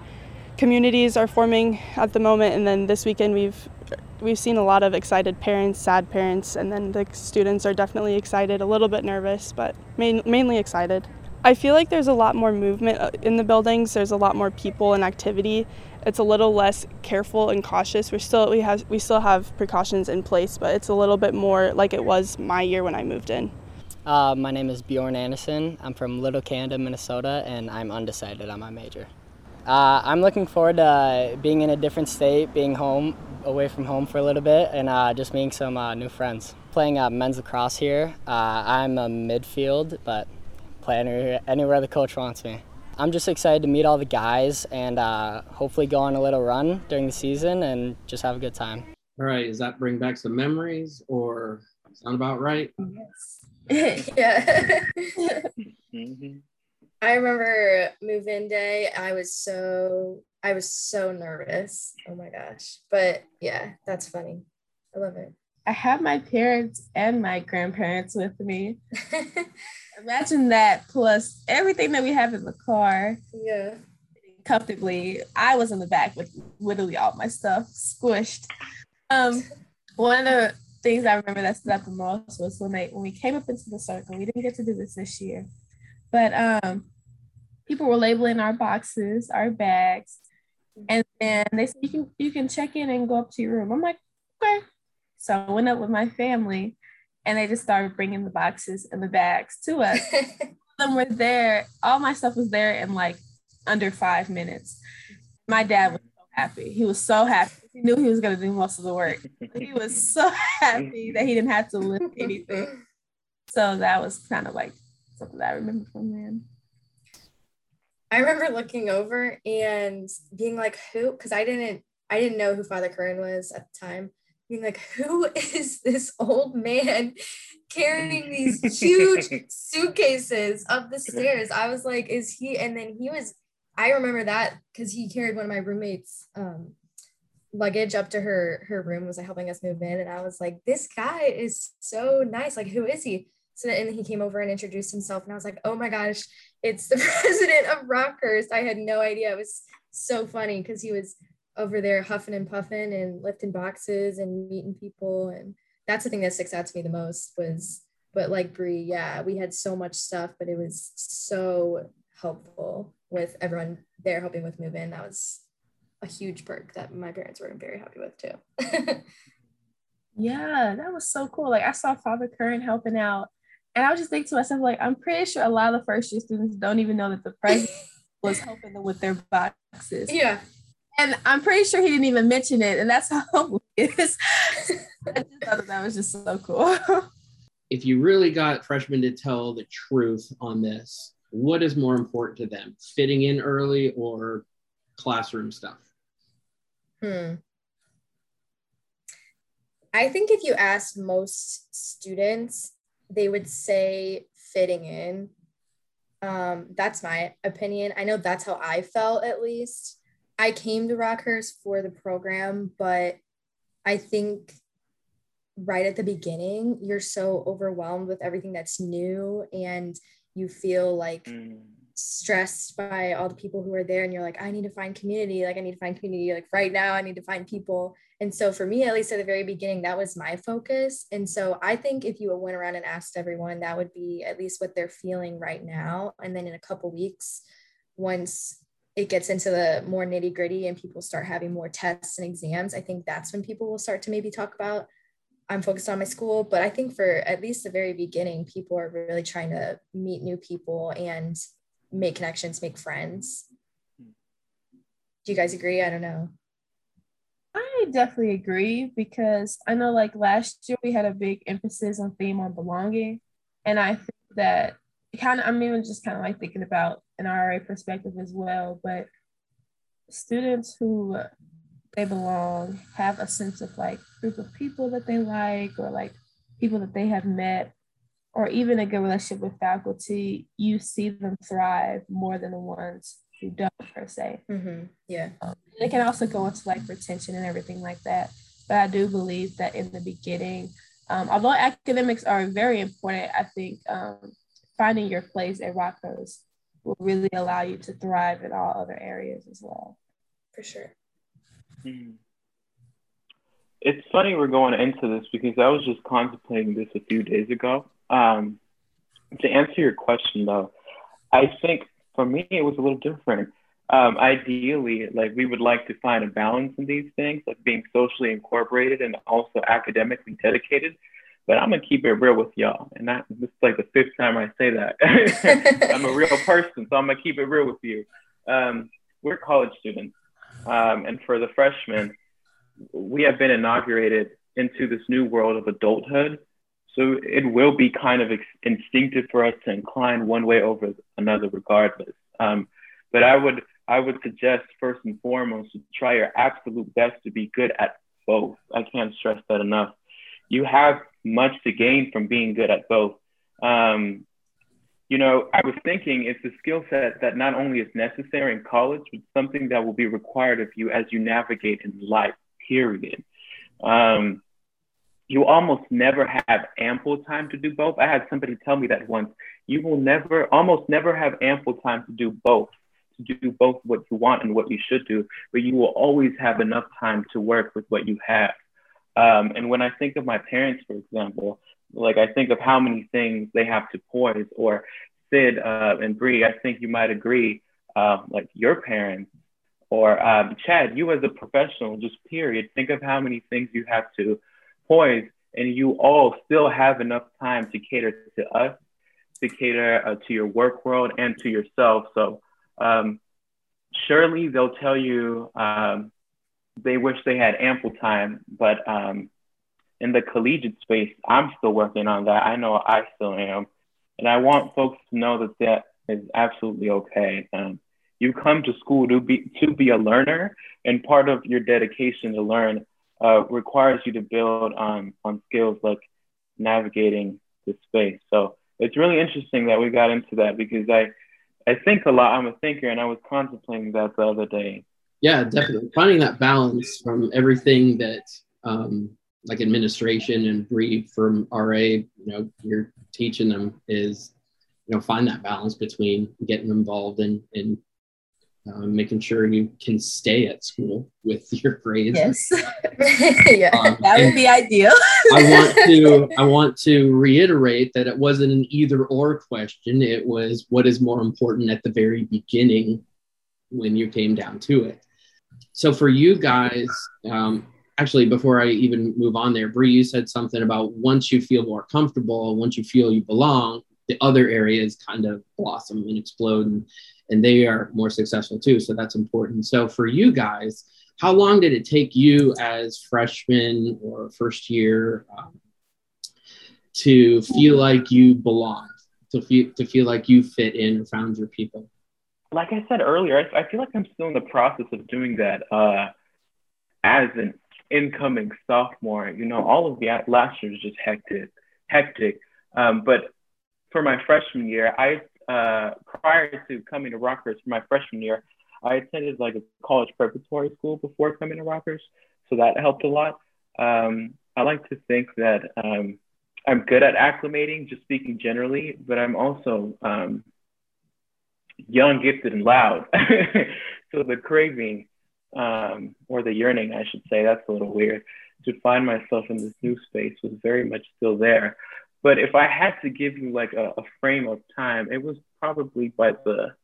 [0.58, 3.67] communities are forming at the moment, and then this weekend we've
[4.21, 8.13] we've seen a lot of excited parents, sad parents, and then the students are definitely
[8.13, 11.08] excited, a little bit nervous, but main, mainly excited.
[11.43, 13.95] I feel like there's a lot more movement uh, in the buildings.
[13.95, 15.65] There's a lot more people and activity.
[16.04, 18.12] It's a little less careful and cautious.
[18.12, 21.34] We're still we have we still have precautions in place, but it's a little bit
[21.34, 23.52] more like it was my year when I moved in.
[24.04, 25.78] Uh, my name is Bjorn Anderson.
[25.80, 29.06] I'm from Little Canada, Minnesota, and I'm undecided on my major.
[29.68, 33.86] Uh, I'm looking forward to uh, being in a different state, being home, away from
[33.86, 36.56] home for a little bit, and uh, just meeting some uh, new friends.
[36.72, 38.16] Playing uh, men's lacrosse here.
[38.26, 40.28] I'm a midfield, but
[40.82, 42.64] play anywhere, anywhere the coach wants me.
[42.97, 46.41] I'm just excited to meet all the guys and uh, hopefully go on a little
[46.41, 48.84] run during the season and just have a good time.
[49.19, 49.47] All right.
[49.47, 51.62] Does that bring back some memories or
[51.93, 52.71] sound about right?
[53.69, 54.10] Yes.
[54.17, 54.84] yeah.
[57.01, 58.89] I remember move-in day.
[58.95, 61.93] I was so I was so nervous.
[62.08, 62.77] Oh my gosh.
[62.89, 64.41] But yeah, that's funny.
[64.95, 65.34] I love it.
[65.65, 68.77] I have my parents and my grandparents with me.
[69.99, 73.17] Imagine that plus everything that we have in the car.
[73.34, 73.75] Yeah.
[74.45, 75.21] Comfortably.
[75.36, 78.47] I was in the back with literally all my stuff squished.
[79.10, 79.43] Um,
[79.95, 83.04] one of the things I remember that stood out the most was when they when
[83.04, 84.17] we came up into the circle.
[84.17, 85.45] We didn't get to do this this year,
[86.12, 86.86] but um,
[87.67, 90.19] people were labeling our boxes, our bags,
[90.89, 93.58] and then they said you can you can check in and go up to your
[93.58, 93.71] room.
[93.71, 93.97] I'm like,
[94.41, 94.65] okay.
[95.17, 96.77] So I went up with my family,
[97.26, 100.00] and they just started bringing the boxes and the bags to us.
[100.80, 101.68] Them were there.
[101.84, 103.18] All my stuff was there in like
[103.68, 104.80] under five minutes.
[105.48, 106.72] My dad was so happy.
[106.72, 107.54] He was so happy.
[107.74, 109.26] He knew he was going to do most of the work.
[109.56, 110.30] He was so
[110.60, 112.86] happy that he didn't have to lift anything.
[113.50, 114.74] So that was kind of like
[115.18, 116.46] something that I remember from then.
[118.10, 121.12] I remember looking over and being like, who?
[121.12, 124.12] Because I didn't I didn't know who Father Curran was at the time.
[124.52, 127.16] Being like, who is this old man
[127.70, 131.50] carrying these huge suitcases up the stairs?
[131.52, 132.58] I was like, is he?
[132.58, 133.34] And then he was,
[133.78, 136.74] I remember that because he carried one of my roommates' um,
[137.54, 139.06] luggage up to her her room.
[139.06, 142.58] Was like helping us move in, and I was like, this guy is so nice.
[142.58, 143.30] Like, who is he?
[143.56, 146.24] So and he came over and introduced himself, and I was like, oh my gosh,
[146.62, 148.52] it's the president of Rockhurst.
[148.52, 149.32] I had no idea.
[149.32, 149.62] It was
[149.92, 151.16] so funny because he was
[151.58, 155.30] over there huffing and puffing and lifting boxes and meeting people.
[155.30, 155.56] And
[155.88, 157.84] that's the thing that sticks out to me the most was,
[158.14, 161.90] but like Brie, yeah, we had so much stuff, but it was so
[162.22, 164.92] helpful with everyone there helping with move in.
[164.92, 165.42] That was
[166.02, 169.02] a huge perk that my parents were very happy with too.
[170.16, 171.50] Yeah, that was so cool.
[171.50, 173.30] Like I saw Father Curran helping out.
[173.74, 175.86] And I was just thinking to myself, like, I'm pretty sure a lot of the
[175.86, 177.72] first year students don't even know that the president
[178.24, 180.12] was helping them with their boxes.
[180.12, 180.40] Yeah.
[181.02, 182.78] And I'm pretty sure he didn't even mention it.
[182.78, 184.18] And that's how humble he is.
[185.08, 186.78] I just thought that, that was just so cool.
[187.72, 192.38] If you really got freshmen to tell the truth on this, what is more important
[192.40, 194.44] to them, fitting in early or
[194.98, 195.78] classroom stuff?
[197.02, 197.36] Hmm.
[199.94, 202.74] I think if you asked most students,
[203.10, 205.30] they would say fitting in.
[206.22, 207.94] Um, that's my opinion.
[207.96, 210.01] I know that's how I felt at least.
[210.41, 213.17] I came to Rockhurst for the program, but
[213.86, 214.56] I think
[215.56, 219.95] right at the beginning, you're so overwhelmed with everything that's new and
[220.34, 221.60] you feel like mm.
[221.93, 224.95] stressed by all the people who are there and you're like, I need to find
[224.95, 225.45] community.
[225.45, 226.34] Like I need to find community.
[226.34, 227.95] Like right now, I need to find people.
[228.19, 231.06] And so for me, at least at the very beginning, that was my focus.
[231.12, 234.39] And so I think if you went around and asked everyone, that would be at
[234.39, 236.13] least what they're feeling right now.
[236.23, 237.43] And then in a couple weeks,
[237.95, 238.58] once
[238.95, 242.73] it gets into the more nitty gritty and people start having more tests and exams,
[242.73, 244.88] I think that's when people will start to maybe talk about
[245.51, 246.45] I'm focused on my school.
[246.45, 250.21] But I think for at least the very beginning, people are really trying to meet
[250.21, 251.36] new people and
[251.91, 253.47] make connections, make friends.
[255.25, 255.82] Do you guys agree?
[255.82, 256.30] I don't know.
[257.54, 262.15] I definitely agree because I know like last year we had a big emphasis on
[262.15, 263.19] theme on belonging.
[263.65, 264.77] And I think that
[265.19, 268.80] kind of, I'm even just kind of like thinking about an RA perspective as well,
[268.84, 269.08] but
[270.10, 271.16] students who
[271.96, 276.14] they belong have a sense of like group of people that they like or like
[276.60, 277.74] people that they have met
[278.34, 283.18] or even a good relationship with faculty, you see them thrive more than the ones
[283.42, 284.42] who don't per se.
[284.50, 284.86] Mm-hmm.
[285.08, 285.30] Yeah.
[285.42, 288.32] Um, it can also go into like retention and everything like that.
[288.70, 290.70] But I do believe that in the beginning,
[291.10, 294.32] um, although academics are very important, I think um,
[294.78, 296.38] finding your place at Rockhurst
[296.84, 299.98] will really allow you to thrive in all other areas as well.
[300.54, 300.94] For sure.
[301.86, 302.12] Mm-hmm.
[303.82, 307.50] It's funny we're going into this because I was just contemplating this a few days
[307.50, 307.86] ago.
[308.10, 308.60] Um,
[309.39, 310.72] to answer your question, though,
[311.32, 313.50] I think for me it was a little different.
[313.89, 317.84] Um, ideally, like we would like to find a balance in these things, like being
[317.91, 320.96] socially incorporated and also academically dedicated.
[321.47, 324.15] But I'm gonna keep it real with y'all, and that, this is like the fifth
[324.19, 324.95] time I say that.
[325.93, 328.06] I'm a real person, so I'm gonna keep it real with you.
[328.47, 328.89] Um,
[329.21, 330.15] we're college students,
[330.65, 332.15] um, and for the freshmen,
[332.93, 336.39] we have been inaugurated into this new world of adulthood.
[336.95, 340.93] So it will be kind of ex- instinctive for us to incline one way over
[341.17, 342.13] another, regardless.
[342.39, 342.67] Um,
[343.12, 347.32] but I would I would suggest first and foremost to try your absolute best to
[347.32, 348.56] be good at both.
[348.73, 349.93] I can't stress that enough.
[350.49, 353.16] You have much to gain from being good at both.
[353.62, 354.26] Um,
[355.10, 358.64] you know, I was thinking it's a skill set that not only is necessary in
[358.64, 362.34] college, but something that will be required of you as you navigate in life,
[362.68, 363.22] period.
[363.84, 364.42] Um,
[365.28, 368.00] you almost never have ample time to do both.
[368.00, 369.30] I had somebody tell me that once.
[369.68, 372.70] You will never, almost never have ample time to do both,
[373.18, 376.32] to do both what you want and what you should do, but you will always
[376.40, 378.52] have enough time to work with what you have.
[379.15, 381.60] Um, and when I think of my parents, for example,
[381.93, 384.47] like I think of how many things they have to poise.
[384.56, 384.86] Or
[385.32, 387.62] Sid uh, and Bree, I think you might agree.
[387.93, 389.30] Um, like your parents,
[389.89, 392.69] or um, Chad, you as a professional, just period.
[392.74, 394.39] Think of how many things you have to
[394.88, 398.78] poise, and you all still have enough time to cater to us,
[399.41, 402.06] to cater uh, to your work world, and to yourself.
[402.15, 402.39] So
[402.78, 403.19] um,
[404.08, 406.13] surely they'll tell you um,
[406.82, 409.30] they wish they had ample time, but um,
[410.00, 412.46] in the collegiate space, I'm still working on that.
[412.46, 413.68] I know I still am.
[414.18, 417.48] And I want folks to know that that is absolutely okay.
[417.54, 417.80] Um,
[418.20, 420.56] you come to school to be to be a learner,
[420.86, 422.86] and part of your dedication to learn
[423.24, 426.00] uh, requires you to build on on skills like
[426.58, 428.20] navigating the space.
[428.30, 431.12] So it's really interesting that we got into that because I
[431.68, 432.34] I think a lot.
[432.34, 434.84] I'm a thinker, and I was contemplating that the other day.
[435.22, 438.24] Yeah, definitely finding that balance from everything that
[438.64, 439.12] um,
[439.46, 444.34] like administration and Bree from RA, you know, you're teaching them is,
[444.88, 447.78] you know, find that balance between getting involved in, in
[448.68, 452.18] uh, making sure you can stay at school with your grades.
[452.18, 452.48] Yes,
[453.50, 454.92] yeah, um, that would be ideal.
[455.34, 460.02] I want to I want to reiterate that it wasn't an either or question.
[460.02, 463.04] It was what is more important at the very beginning
[463.72, 465.02] when you came down to it.
[465.82, 466.88] So for you guys,
[467.28, 467.65] um,
[467.98, 471.63] actually before I even move on there, Bree, you said something about once you feel
[471.63, 476.67] more comfortable, once you feel you belong, the other areas kind of blossom and explode
[476.67, 476.88] and,
[477.32, 478.80] and they are more successful too.
[478.80, 479.65] So that's important.
[479.65, 480.86] So for you guys,
[481.20, 485.60] how long did it take you as freshmen or first year um,
[486.98, 488.91] to feel like you belonged,
[489.32, 491.90] to feel, to feel like you fit in or found your people?
[492.54, 495.37] Like I said earlier, I, I feel like I'm still in the process of doing
[495.37, 495.63] that.
[495.71, 496.12] Uh,
[497.04, 497.54] as an
[497.89, 501.49] incoming sophomore, you know, all of the last year was just hectic,
[501.87, 502.39] hectic.
[502.75, 503.33] Um, but
[503.91, 505.21] for my freshman year, I
[505.52, 508.43] uh, prior to coming to Rockhurst for my freshman year,
[508.83, 511.99] I attended like a college preparatory school before coming to Rockhurst,
[512.49, 513.39] so that helped a lot.
[513.77, 516.19] Um, I like to think that um,
[516.67, 520.43] I'm good at acclimating, just speaking generally, but I'm also um,
[521.88, 523.06] young, gifted, and loud.
[524.12, 525.08] so the craving
[525.56, 528.23] um, or the yearning, I should say, that's a little weird,
[528.65, 531.77] to find myself in this new space was very much still there.
[532.23, 535.38] But if I had to give you like a, a frame of time, it was
[535.60, 536.75] probably by the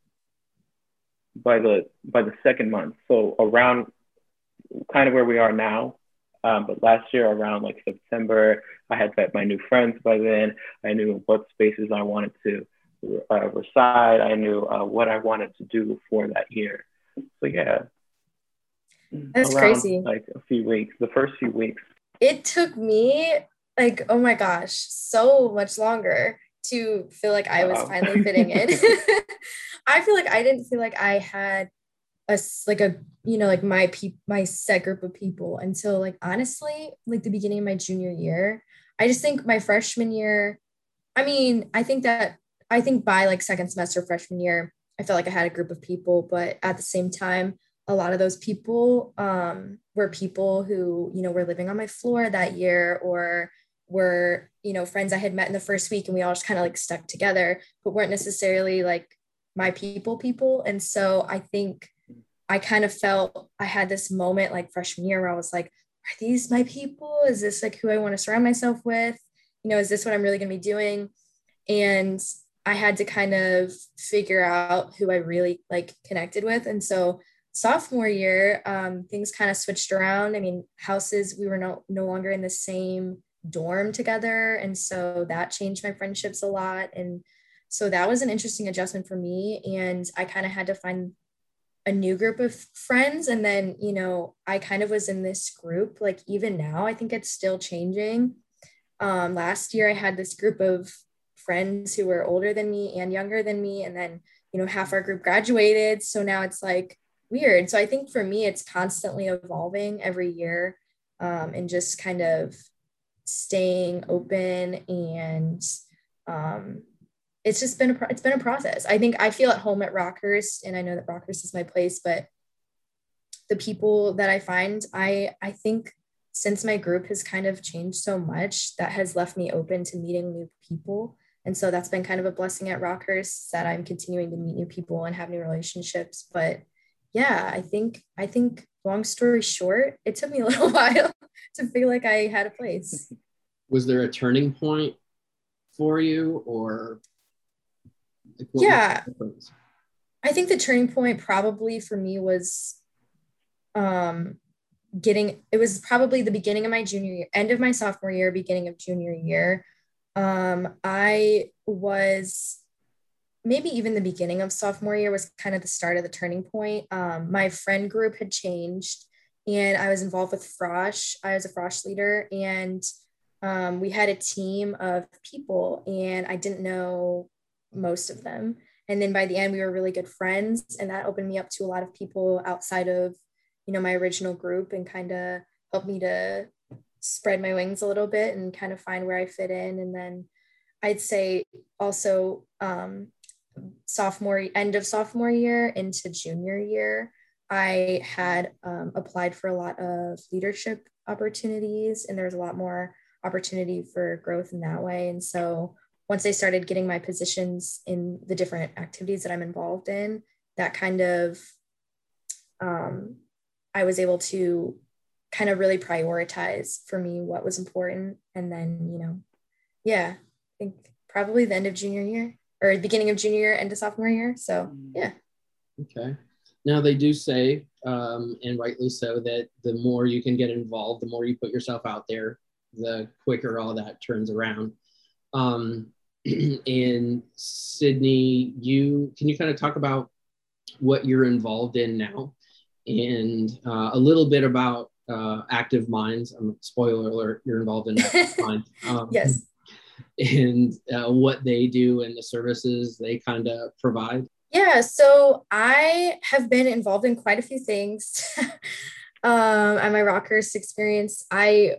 [1.35, 2.95] by the by the second month.
[3.07, 3.91] So around
[4.91, 5.95] kind of where we are now.
[6.43, 10.55] Um, but last year around like September, I had met my new friends by then.
[10.83, 12.65] I knew what spaces I wanted to
[13.29, 14.21] uh, reside.
[14.21, 16.85] I knew uh, what I wanted to do for that year.
[17.39, 17.83] So yeah,
[19.11, 20.01] that's around, crazy.
[20.03, 21.81] Like a few weeks, the first few weeks.
[22.19, 23.33] It took me
[23.77, 26.39] like oh my gosh, so much longer
[26.69, 27.87] to feel like I was wow.
[27.87, 28.69] finally fitting in.
[29.87, 31.69] I feel like I didn't feel like I had
[32.27, 32.37] a
[32.67, 36.91] like a you know like my pe- my set group of people until like honestly
[37.05, 38.63] like the beginning of my junior year.
[38.99, 40.59] I just think my freshman year.
[41.15, 42.37] I mean, I think that
[42.69, 45.71] I think by like second semester freshman year, I felt like I had a group
[45.71, 50.63] of people, but at the same time, a lot of those people um, were people
[50.63, 53.51] who you know were living on my floor that year or
[53.87, 56.45] were you know friends I had met in the first week and we all just
[56.45, 59.07] kind of like stuck together, but weren't necessarily like
[59.55, 60.61] my people people.
[60.63, 61.87] And so I think
[62.49, 65.65] I kind of felt I had this moment like freshman year where I was like,
[65.65, 67.21] are these my people?
[67.27, 69.17] Is this like who I want to surround myself with?
[69.63, 71.09] You know, is this what I'm really going to be doing?
[71.67, 72.21] And
[72.67, 76.65] I had to kind of figure out who I really like connected with.
[76.65, 77.21] And so
[77.53, 80.35] sophomore year, um, things kind of switched around.
[80.35, 84.55] I mean, houses, we were no, no longer in the same dorm together.
[84.55, 86.89] And so that changed my friendships a lot.
[86.93, 87.23] And
[87.69, 89.61] so that was an interesting adjustment for me.
[89.65, 91.13] And I kind of had to find
[91.85, 93.29] a new group of friends.
[93.29, 96.93] And then, you know, I kind of was in this group, like even now, I
[96.93, 98.35] think it's still changing.
[98.99, 100.91] Um, last year, I had this group of
[101.47, 103.83] friends who were older than me and younger than me.
[103.83, 104.21] And then,
[104.51, 106.03] you know, half our group graduated.
[106.03, 106.99] So now it's like
[107.31, 107.71] weird.
[107.71, 110.77] So I think for me, it's constantly evolving every year
[111.19, 112.55] um, and just kind of
[113.23, 115.61] staying open and
[116.27, 116.83] um,
[117.47, 118.85] it's just been a it's been a process.
[118.85, 121.63] I think I feel at home at Rockhurst, and I know that Rockhurst is my
[121.63, 122.27] place, but
[123.49, 125.93] the people that I find, I I think
[126.33, 129.97] since my group has kind of changed so much, that has left me open to
[129.97, 131.17] meeting new people.
[131.47, 134.55] And so that's been kind of a blessing at Rockhurst that I'm continuing to meet
[134.55, 136.27] new people and have new relationships.
[136.33, 136.63] But
[137.13, 141.13] yeah, I think I think long story short, it took me a little while
[141.55, 143.13] to feel like I had a place.
[143.69, 144.97] Was there a turning point
[145.77, 146.99] for you or
[148.39, 149.03] like yeah.
[150.23, 152.81] I think the turning point probably for me was
[153.73, 154.35] um,
[154.99, 158.33] getting, it was probably the beginning of my junior year, end of my sophomore year,
[158.33, 159.63] beginning of junior year.
[160.17, 162.57] Um, I was
[163.45, 166.41] maybe even the beginning of sophomore year was kind of the start of the turning
[166.41, 166.87] point.
[166.89, 169.05] Um, my friend group had changed
[169.45, 171.15] and I was involved with Frosh.
[171.23, 172.83] I was a Frosh leader and
[173.43, 177.29] um, we had a team of people and I didn't know
[177.71, 178.55] most of them.
[178.89, 180.77] And then by the end, we were really good friends.
[180.79, 183.15] And that opened me up to a lot of people outside of,
[183.67, 185.41] you know, my original group and kind of
[185.71, 186.47] helped me to
[186.99, 189.79] spread my wings a little bit and kind of find where I fit in.
[189.79, 190.25] And then
[190.83, 191.43] I'd say
[191.79, 193.07] also um,
[193.85, 197.11] sophomore, end of sophomore year into junior year,
[197.49, 202.57] I had um, applied for a lot of leadership opportunities and there was a lot
[202.57, 202.93] more
[203.23, 205.09] opportunity for growth in that way.
[205.09, 205.75] And so
[206.09, 210.23] once I started getting my positions in the different activities that I'm involved in,
[210.55, 211.39] that kind of,
[212.59, 213.17] um,
[213.73, 214.77] I was able to
[215.37, 218.17] kind of really prioritize for me what was important.
[218.33, 219.19] And then, you know,
[219.83, 220.73] yeah, I think
[221.07, 224.09] probably the end of junior year or the beginning of junior year, end of sophomore
[224.09, 224.33] year.
[224.35, 225.11] So, yeah.
[225.79, 226.17] Okay.
[226.65, 231.03] Now, they do say, um, and rightly so, that the more you can get involved,
[231.03, 232.39] the more you put yourself out there,
[232.73, 234.73] the quicker all that turns around.
[235.33, 235.87] Um,
[236.25, 240.09] and Sydney, you can you kind of talk about
[240.79, 242.33] what you're involved in now,
[242.87, 246.33] and uh, a little bit about uh, Active Minds.
[246.33, 248.69] I'm um, spoiler alert, you're involved in Active Minds.
[248.87, 249.47] Um, yes.
[250.19, 254.27] And uh, what they do and the services they kind of provide.
[254.51, 258.23] Yeah, so I have been involved in quite a few things.
[259.23, 261.77] um, at my Rockhurst experience, I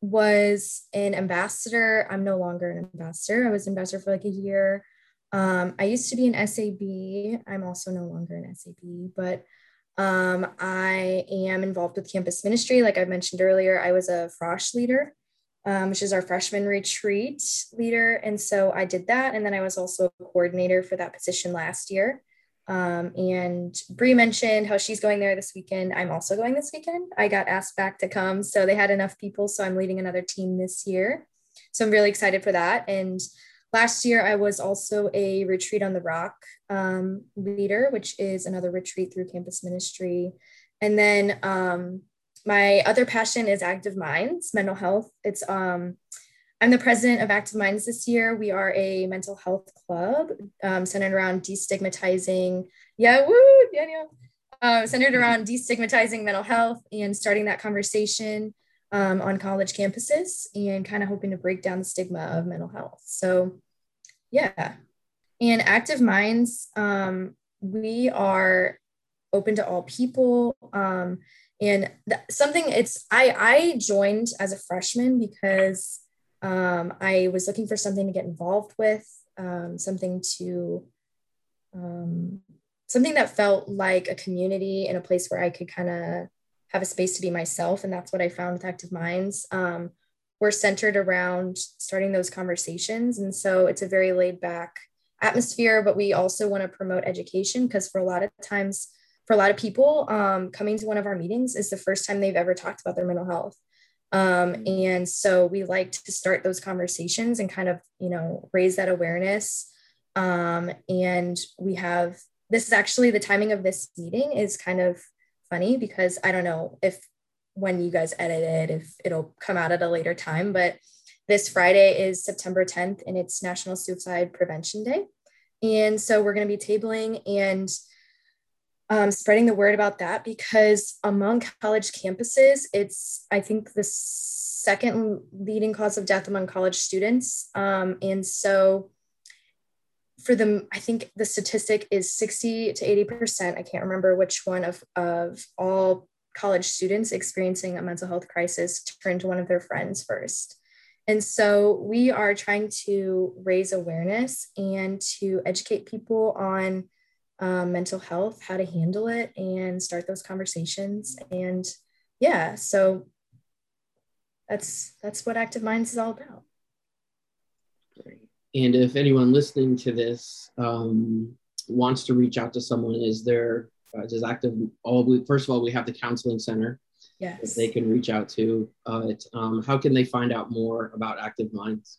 [0.00, 2.06] was an ambassador.
[2.10, 3.46] I'm no longer an ambassador.
[3.46, 4.84] I was ambassador for like a year.
[5.32, 7.42] Um, I used to be an SAB.
[7.46, 9.44] I'm also no longer an SAB, but
[9.98, 12.82] Um, I am involved with campus ministry.
[12.82, 15.14] Like I mentioned earlier, I was a Frosh leader,
[15.64, 17.42] um, which is our freshman retreat
[17.72, 18.16] leader.
[18.16, 19.34] And so I did that.
[19.34, 22.22] And then I was also a coordinator for that position last year.
[22.68, 25.92] Um, and Bree mentioned how she's going there this weekend.
[25.94, 27.12] I'm also going this weekend.
[27.16, 28.42] I got asked back to come.
[28.42, 29.48] So they had enough people.
[29.48, 31.26] So I'm leading another team this year.
[31.72, 32.84] So I'm really excited for that.
[32.88, 33.20] And
[33.72, 36.34] last year, I was also a retreat on the rock
[36.70, 40.32] um, leader, which is another retreat through campus ministry.
[40.80, 42.02] And then um,
[42.44, 45.10] my other passion is active minds, mental health.
[45.24, 45.96] It's um,
[46.60, 48.34] I'm the president of Active Minds this year.
[48.34, 50.30] We are a mental health club
[50.62, 52.64] um, centered around destigmatizing.
[52.96, 54.14] Yeah, woo, Daniel.
[54.62, 58.54] Uh, centered around destigmatizing mental health and starting that conversation
[58.90, 62.68] um, on college campuses and kind of hoping to break down the stigma of mental
[62.68, 63.02] health.
[63.04, 63.60] So,
[64.30, 64.76] yeah.
[65.40, 68.78] And Active Minds, um, we are
[69.32, 70.56] open to all people.
[70.72, 71.18] Um,
[71.60, 76.00] and th- something it's I I joined as a freshman because
[76.42, 79.06] um, I was looking for something to get involved with,
[79.38, 80.84] um, something to
[81.74, 82.40] um,
[82.86, 86.28] something that felt like a community in a place where I could kind of
[86.68, 87.84] have a space to be myself.
[87.84, 89.46] And that's what I found with Active Minds.
[89.50, 89.90] Um,
[90.40, 93.18] we're centered around starting those conversations.
[93.18, 94.80] And so it's a very laid back
[95.22, 98.88] atmosphere, but we also want to promote education because for a lot of times,
[99.26, 102.06] for a lot of people, um, coming to one of our meetings is the first
[102.06, 103.56] time they've ever talked about their mental health.
[104.12, 108.76] Um, and so we like to start those conversations and kind of, you know, raise
[108.76, 109.70] that awareness.
[110.14, 112.16] Um, and we have
[112.48, 115.02] this is actually the timing of this meeting is kind of
[115.50, 116.98] funny because I don't know if
[117.54, 120.76] when you guys edit it, if it'll come out at a later time, but
[121.28, 125.06] this Friday is September 10th and it's National Suicide Prevention Day.
[125.62, 127.68] And so we're going to be tabling and
[128.88, 135.22] um, spreading the word about that because among college campuses, it's, I think, the second
[135.32, 137.48] leading cause of death among college students.
[137.54, 138.90] Um, and so
[140.22, 143.58] for them, I think the statistic is 60 to 80%.
[143.58, 148.84] I can't remember which one of, of all college students experiencing a mental health crisis
[149.02, 150.56] turn to one of their friends first.
[151.08, 156.88] And so we are trying to raise awareness and to educate people on
[157.38, 161.16] um, mental health, how to handle it, and start those conversations.
[161.30, 161.64] And
[162.18, 163.06] yeah, so
[164.48, 166.42] that's that's what Active Minds is all about.
[168.02, 168.22] Great.
[168.54, 171.36] And if anyone listening to this um,
[171.68, 175.54] wants to reach out to someone, is there uh, does active all we, first of
[175.54, 176.80] all we have the counseling center
[177.18, 177.54] yes.
[177.54, 181.52] they can reach out to uh, um, how can they find out more about active
[181.52, 181.98] minds?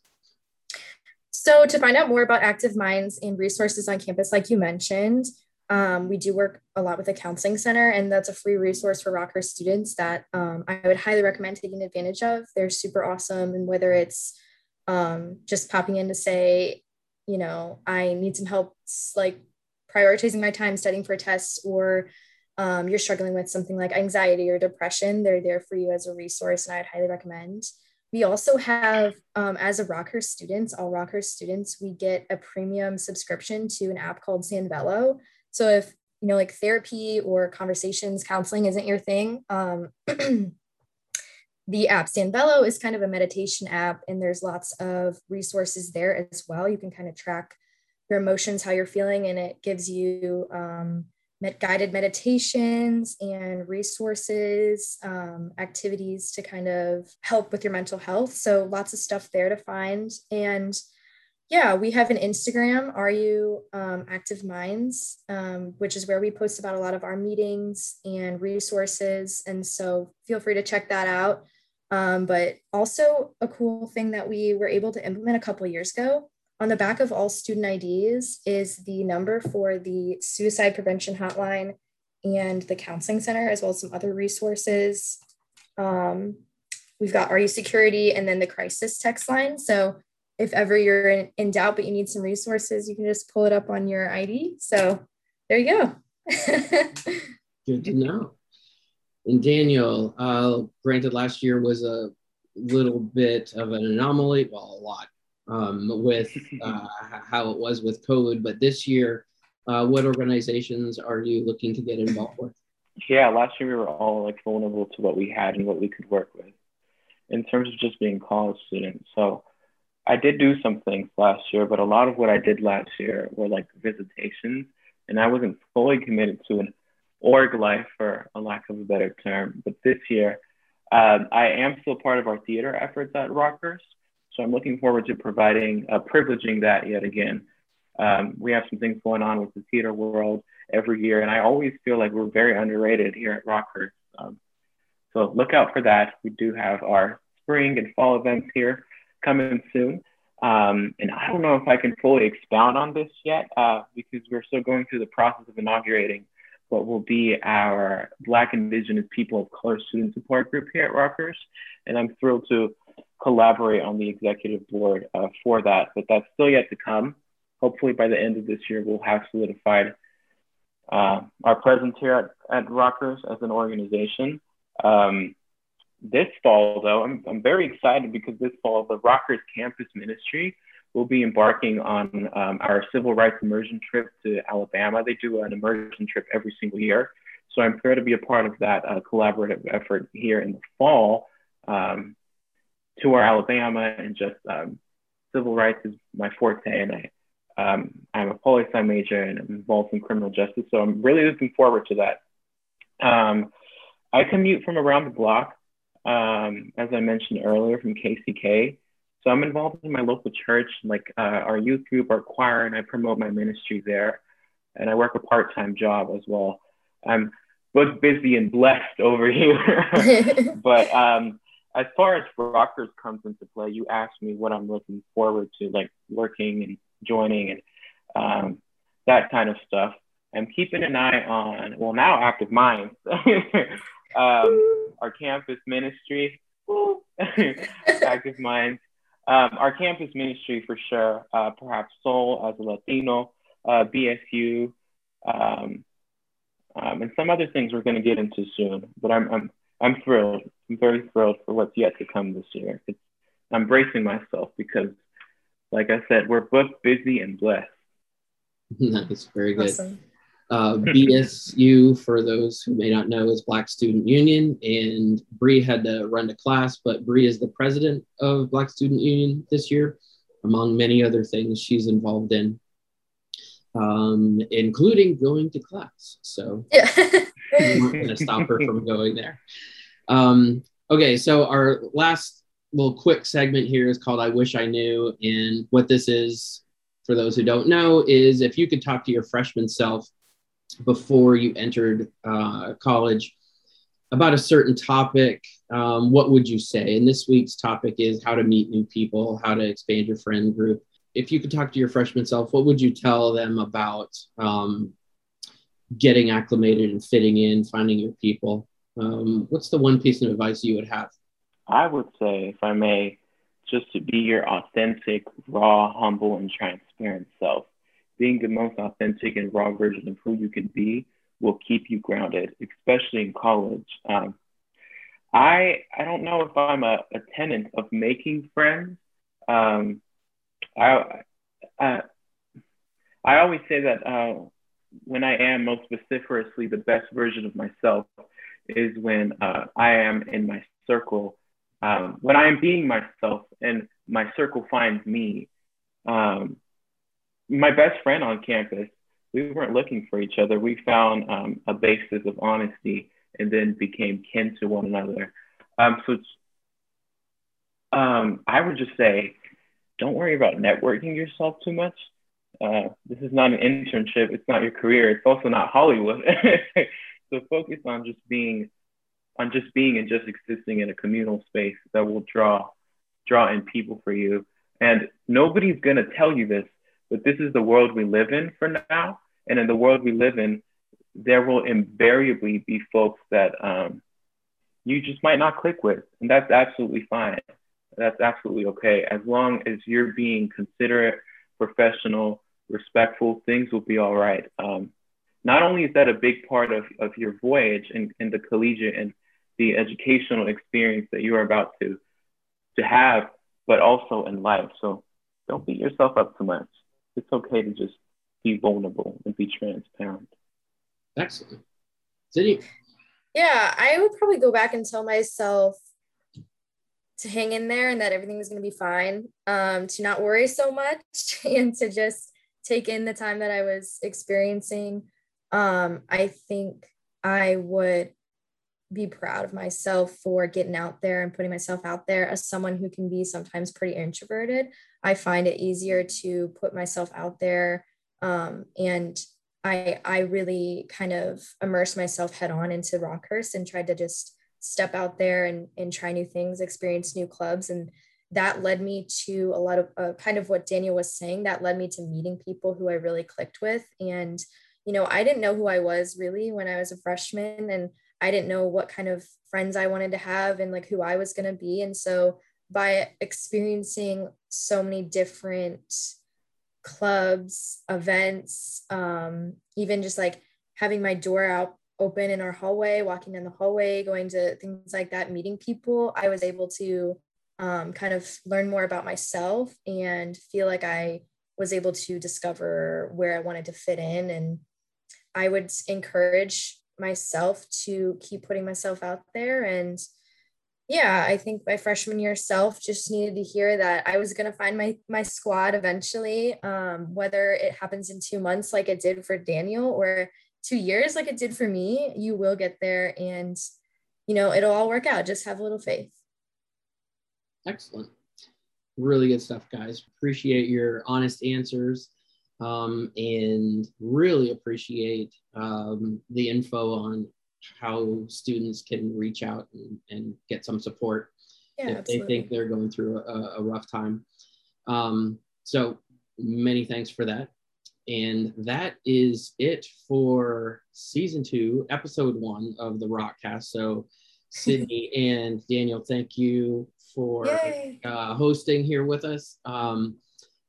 [1.32, 5.26] So to find out more about active minds and resources on campus like you mentioned
[5.70, 9.02] um, we do work a lot with the counseling center and that's a free resource
[9.02, 12.46] for rockhurst students that um, i would highly recommend taking advantage of.
[12.56, 14.40] They're super awesome and whether it's
[14.88, 16.84] um, just popping in to say,
[17.28, 18.76] you know, I need some help,
[19.16, 19.40] like
[19.94, 22.10] prioritizing my time studying for tests, or
[22.58, 26.14] um, you're struggling with something like anxiety or depression, they're there for you as a
[26.14, 27.64] resource, and I'd highly recommend.
[28.14, 32.98] We also have, um, as a Rockhurst students, all Rockhurst students, we get a premium
[32.98, 35.20] subscription to an app called Sanvello.
[35.52, 39.90] So if you know, like therapy or conversations, counseling isn't your thing, um,
[41.68, 46.28] the app Sanvello is kind of a meditation app, and there's lots of resources there
[46.32, 46.68] as well.
[46.68, 47.54] You can kind of track
[48.10, 51.06] your emotions, how you're feeling, and it gives you um,
[51.60, 58.34] guided meditations and resources, um, activities to kind of help with your mental health.
[58.34, 60.12] So lots of stuff there to find.
[60.32, 60.78] And
[61.50, 66.32] yeah, we have an Instagram, Are You um, Active Minds, um, which is where we
[66.32, 69.44] post about a lot of our meetings and resources.
[69.48, 71.46] And so feel free to check that out.
[71.90, 75.94] Um, but also a cool thing that we were able to implement a couple years
[75.94, 76.30] ago
[76.60, 81.76] on the back of all student IDs is the number for the suicide prevention hotline
[82.24, 85.20] and the counseling center, as well as some other resources.
[85.78, 86.38] Um,
[87.00, 89.60] we've got RU security and then the crisis text line.
[89.60, 89.98] So
[90.40, 93.46] if ever you're in, in doubt, but you need some resources, you can just pull
[93.46, 94.56] it up on your ID.
[94.60, 95.06] So
[95.50, 95.96] there you go.
[97.68, 98.32] Good to know.
[99.26, 102.10] And Daniel, uh, granted, last year was a
[102.56, 105.08] little bit of an anomaly, well, a lot
[105.48, 106.88] um, with uh,
[107.30, 108.44] how it was with COVID.
[108.44, 109.26] But this year,
[109.68, 112.54] uh, what organizations are you looking to get involved with?
[113.10, 115.88] Yeah, last year we were all like vulnerable to what we had and what we
[115.88, 116.54] could work with
[117.30, 119.06] in terms of just being college students.
[119.14, 119.44] So
[120.06, 122.90] I did do some things last year, but a lot of what I did last
[122.98, 124.68] year were like visitations,
[125.08, 126.74] and I wasn't fully committed to an
[127.20, 129.62] org life, for a lack of a better term.
[129.66, 130.40] But this year,
[130.92, 133.80] um, I am still part of our theater efforts at Rockhurst.
[134.38, 137.48] So I'm looking forward to providing, uh, privileging that yet again.
[137.98, 141.40] Um, we have some things going on with the theater world every year, and I
[141.40, 143.90] always feel like we're very underrated here at Rockhurst.
[144.20, 144.38] Um,
[145.14, 146.14] so look out for that.
[146.24, 148.86] We do have our spring and fall events here
[149.26, 150.04] coming soon.
[150.44, 154.22] Um, and I don't know if I can fully expound on this yet uh, because
[154.30, 156.26] we're still going through the process of inaugurating
[156.70, 161.40] what will be our Black Indigenous People of Color Student Support Group here at Rockhurst.
[161.88, 162.76] And I'm thrilled to
[163.22, 167.16] collaborate on the executive board uh, for that, but that's still yet to come.
[167.62, 169.96] Hopefully by the end of this year, we'll have solidified
[170.92, 172.14] uh, our presence here
[172.50, 174.40] at, at Rockhurst as an organization.
[174.84, 175.36] Um,
[176.02, 180.56] this fall, though, I'm, I'm very excited because this fall, the Rockhurst Campus Ministry
[180.94, 185.04] will be embarking on um, our civil rights immersion trip to Alabama.
[185.04, 187.10] They do an immersion trip every single year.
[187.54, 190.60] So I'm thrilled to be a part of that uh, collaborative effort here in the
[190.78, 191.28] fall
[191.68, 192.16] um,
[193.02, 194.80] to our Alabama and just um,
[195.36, 196.82] civil rights is my forte.
[196.82, 197.12] And I,
[197.58, 200.66] um, I'm a poli sci major and I'm involved in criminal justice.
[200.72, 202.22] So I'm really looking forward to that.
[203.06, 203.52] Um,
[204.12, 205.58] I commute from around the block
[206.08, 208.78] um, as I mentioned earlier, from KCK.
[209.24, 212.76] So I'm involved in my local church, like uh, our youth group, our choir, and
[212.76, 214.22] I promote my ministry there.
[214.76, 216.62] And I work a part time job as well.
[217.06, 217.32] I'm
[217.74, 220.56] both busy and blessed over here.
[220.64, 221.40] but um,
[221.78, 225.70] as far as Rockhurst comes into play, you asked me what I'm looking forward to,
[225.70, 227.62] like working and joining and
[228.16, 228.58] um,
[229.06, 229.94] that kind of stuff.
[230.36, 232.96] I'm keeping an eye on, well, now Active Minds.
[233.12, 236.42] um, our campus ministry,
[237.88, 238.80] active minds.
[239.28, 243.34] Um, our campus ministry for sure, uh, perhaps Soul as a Latino,
[243.68, 244.74] uh, BSU,
[245.28, 245.84] um,
[246.76, 248.94] um, and some other things we're going to get into soon.
[249.02, 249.52] But I'm, I'm,
[249.82, 250.44] I'm thrilled.
[250.70, 252.82] I'm very thrilled for what's yet to come this year.
[252.88, 253.00] It's,
[253.52, 254.90] I'm bracing myself because,
[255.72, 257.68] like I said, we're both busy and blessed.
[258.80, 259.70] nice, very good.
[259.70, 260.00] Awesome.
[260.50, 265.84] Uh, BSU, for those who may not know, is Black Student Union, and Bree had
[265.84, 269.98] to run to class, but Bree is the president of Black Student Union this year,
[270.46, 272.60] among many other things she's involved in,
[273.76, 276.18] um, including going to class.
[276.22, 276.90] So yeah.
[277.60, 279.42] we weren't going to stop her from going there.
[280.08, 282.44] Um, okay, so our last
[282.74, 286.64] little quick segment here is called I Wish I Knew, and what this is
[287.06, 290.08] for those who don't know is if you could talk to your freshman self
[290.84, 293.34] before you entered uh, college
[294.12, 296.98] about a certain topic, um, what would you say?
[296.98, 300.56] And this week's topic is how to meet new people, how to expand your friend
[300.56, 300.84] group.
[301.14, 304.94] If you could talk to your freshman self, what would you tell them about um,
[305.98, 308.68] getting acclimated and fitting in, finding your people?
[309.00, 311.10] Um, what's the one piece of advice you would have?
[311.68, 313.20] I would say, if I may,
[313.70, 317.66] just to be your authentic, raw, humble, and transparent self
[318.18, 321.06] being the most authentic and raw version of who you can be
[321.40, 323.86] will keep you grounded, especially in college.
[324.10, 324.36] Um,
[325.34, 328.98] I I don't know if I'm a, a tenant of making friends.
[329.48, 330.02] Um,
[330.78, 331.22] I,
[331.80, 332.02] I
[333.24, 334.46] I always say that uh,
[335.04, 338.08] when I am most vociferously the best version of myself
[338.70, 341.38] is when uh, I am in my circle,
[341.82, 345.50] um, when I am being myself and my circle finds me.
[346.08, 346.58] Um,
[347.50, 348.88] my best friend on campus,
[349.34, 350.60] we weren't looking for each other.
[350.60, 355.34] We found um, a basis of honesty and then became kin to one another.
[355.78, 356.18] Um, so
[357.92, 359.36] um, I would just say,
[360.00, 361.96] don't worry about networking yourself too much.
[362.60, 364.32] Uh, this is not an internship.
[364.32, 365.12] It's not your career.
[365.12, 366.24] It's also not Hollywood.
[367.32, 368.70] so focus on just being,
[369.38, 372.68] on just being and just existing in a communal space that will draw,
[373.28, 374.46] draw in people for you.
[374.80, 376.66] And nobody's gonna tell you this
[377.10, 379.20] but this is the world we live in for now.
[379.48, 380.62] And in the world we live in,
[381.16, 384.02] there will invariably be folks that um,
[384.86, 386.04] you just might not click with.
[386.22, 387.40] And that's absolutely fine.
[387.98, 389.06] That's absolutely okay.
[389.10, 391.20] As long as you're being considerate,
[391.58, 394.46] professional, respectful, things will be all right.
[394.60, 394.92] Um,
[395.48, 398.96] not only is that a big part of, of your voyage and, and the collegiate
[398.96, 399.14] and
[399.58, 401.98] the educational experience that you are about to,
[402.78, 403.24] to have,
[403.66, 404.70] but also in life.
[404.80, 405.04] So
[405.48, 406.68] don't beat yourself up too much
[407.18, 407.96] it's okay to just
[408.44, 410.30] be vulnerable and be transparent.
[411.18, 411.64] Excellent.
[412.30, 412.60] Sydney.
[413.34, 415.76] Yeah, I would probably go back and tell myself
[417.20, 420.22] to hang in there and that everything is going to be fine, um, to not
[420.22, 422.32] worry so much and to just
[422.64, 425.04] take in the time that I was experiencing.
[425.52, 426.86] Um, I think
[427.24, 428.12] I would
[428.92, 432.78] be proud of myself for getting out there and putting myself out there as someone
[432.78, 434.68] who can be sometimes pretty introverted.
[435.04, 437.86] I find it easier to put myself out there
[438.22, 439.18] um, and
[439.64, 444.36] I I really kind of immersed myself head on into Rockhurst and tried to just
[444.60, 447.92] step out there and and try new things, experience new clubs, and
[448.32, 451.44] that led me to a lot of uh, kind of what Daniel was saying.
[451.44, 454.40] That led me to meeting people who I really clicked with, and
[454.88, 457.90] you know I didn't know who I was really when I was a freshman, and
[458.20, 461.18] I didn't know what kind of friends I wanted to have and like who I
[461.18, 462.40] was going to be, and so
[462.72, 465.94] by experiencing so many different
[466.84, 470.42] clubs, events, um, even just like
[470.76, 474.94] having my door out open in our hallway, walking down the hallway, going to things
[474.94, 477.20] like that, meeting people, I was able to
[477.60, 481.22] um, kind of learn more about myself and feel like I
[481.58, 484.30] was able to discover where I wanted to fit in.
[484.30, 484.60] And
[485.38, 490.00] I would encourage myself to keep putting myself out there and
[490.90, 494.50] yeah, I think my freshman year self just needed to hear that I was going
[494.50, 496.62] to find my my squad eventually.
[496.64, 500.32] Um, whether it happens in two months like it did for Daniel or
[500.64, 503.58] two years like it did for me, you will get there, and
[504.28, 505.26] you know it'll all work out.
[505.26, 506.12] Just have a little faith.
[507.66, 508.10] Excellent,
[508.96, 510.04] really good stuff, guys.
[510.16, 512.12] Appreciate your honest answers,
[512.60, 517.28] um, and really appreciate um, the info on
[517.80, 521.32] how students can reach out and, and get some support
[521.78, 522.28] yeah, if absolutely.
[522.28, 524.26] they think they're going through a, a rough time.
[524.88, 525.98] Um, so
[526.40, 527.50] many thanks for that.
[528.08, 533.66] And that is it for season two, episode one of the Rockcast.
[533.66, 534.08] So,
[534.50, 537.46] Sydney and Daniel, thank you for
[538.06, 539.58] uh, hosting here with us.
[539.66, 540.16] Um,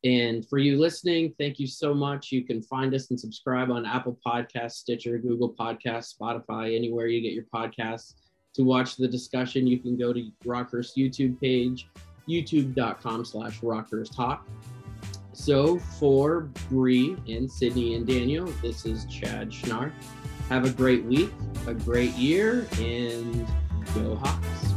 [0.04, 2.30] and for you listening, thank you so much.
[2.30, 7.20] You can find us and subscribe on Apple Podcasts, Stitcher, Google Podcasts, Spotify, anywhere you
[7.20, 8.14] get your podcasts.
[8.54, 11.88] To watch the discussion, you can go to Rockhurst YouTube page,
[12.28, 14.48] youtube.com slash Rockhurst Talk.
[15.32, 19.92] So for Bree and Sydney and Daniel, this is Chad Schnarr.
[20.48, 21.30] Have a great week,
[21.66, 23.46] a great year, and
[23.94, 24.67] go Hawks.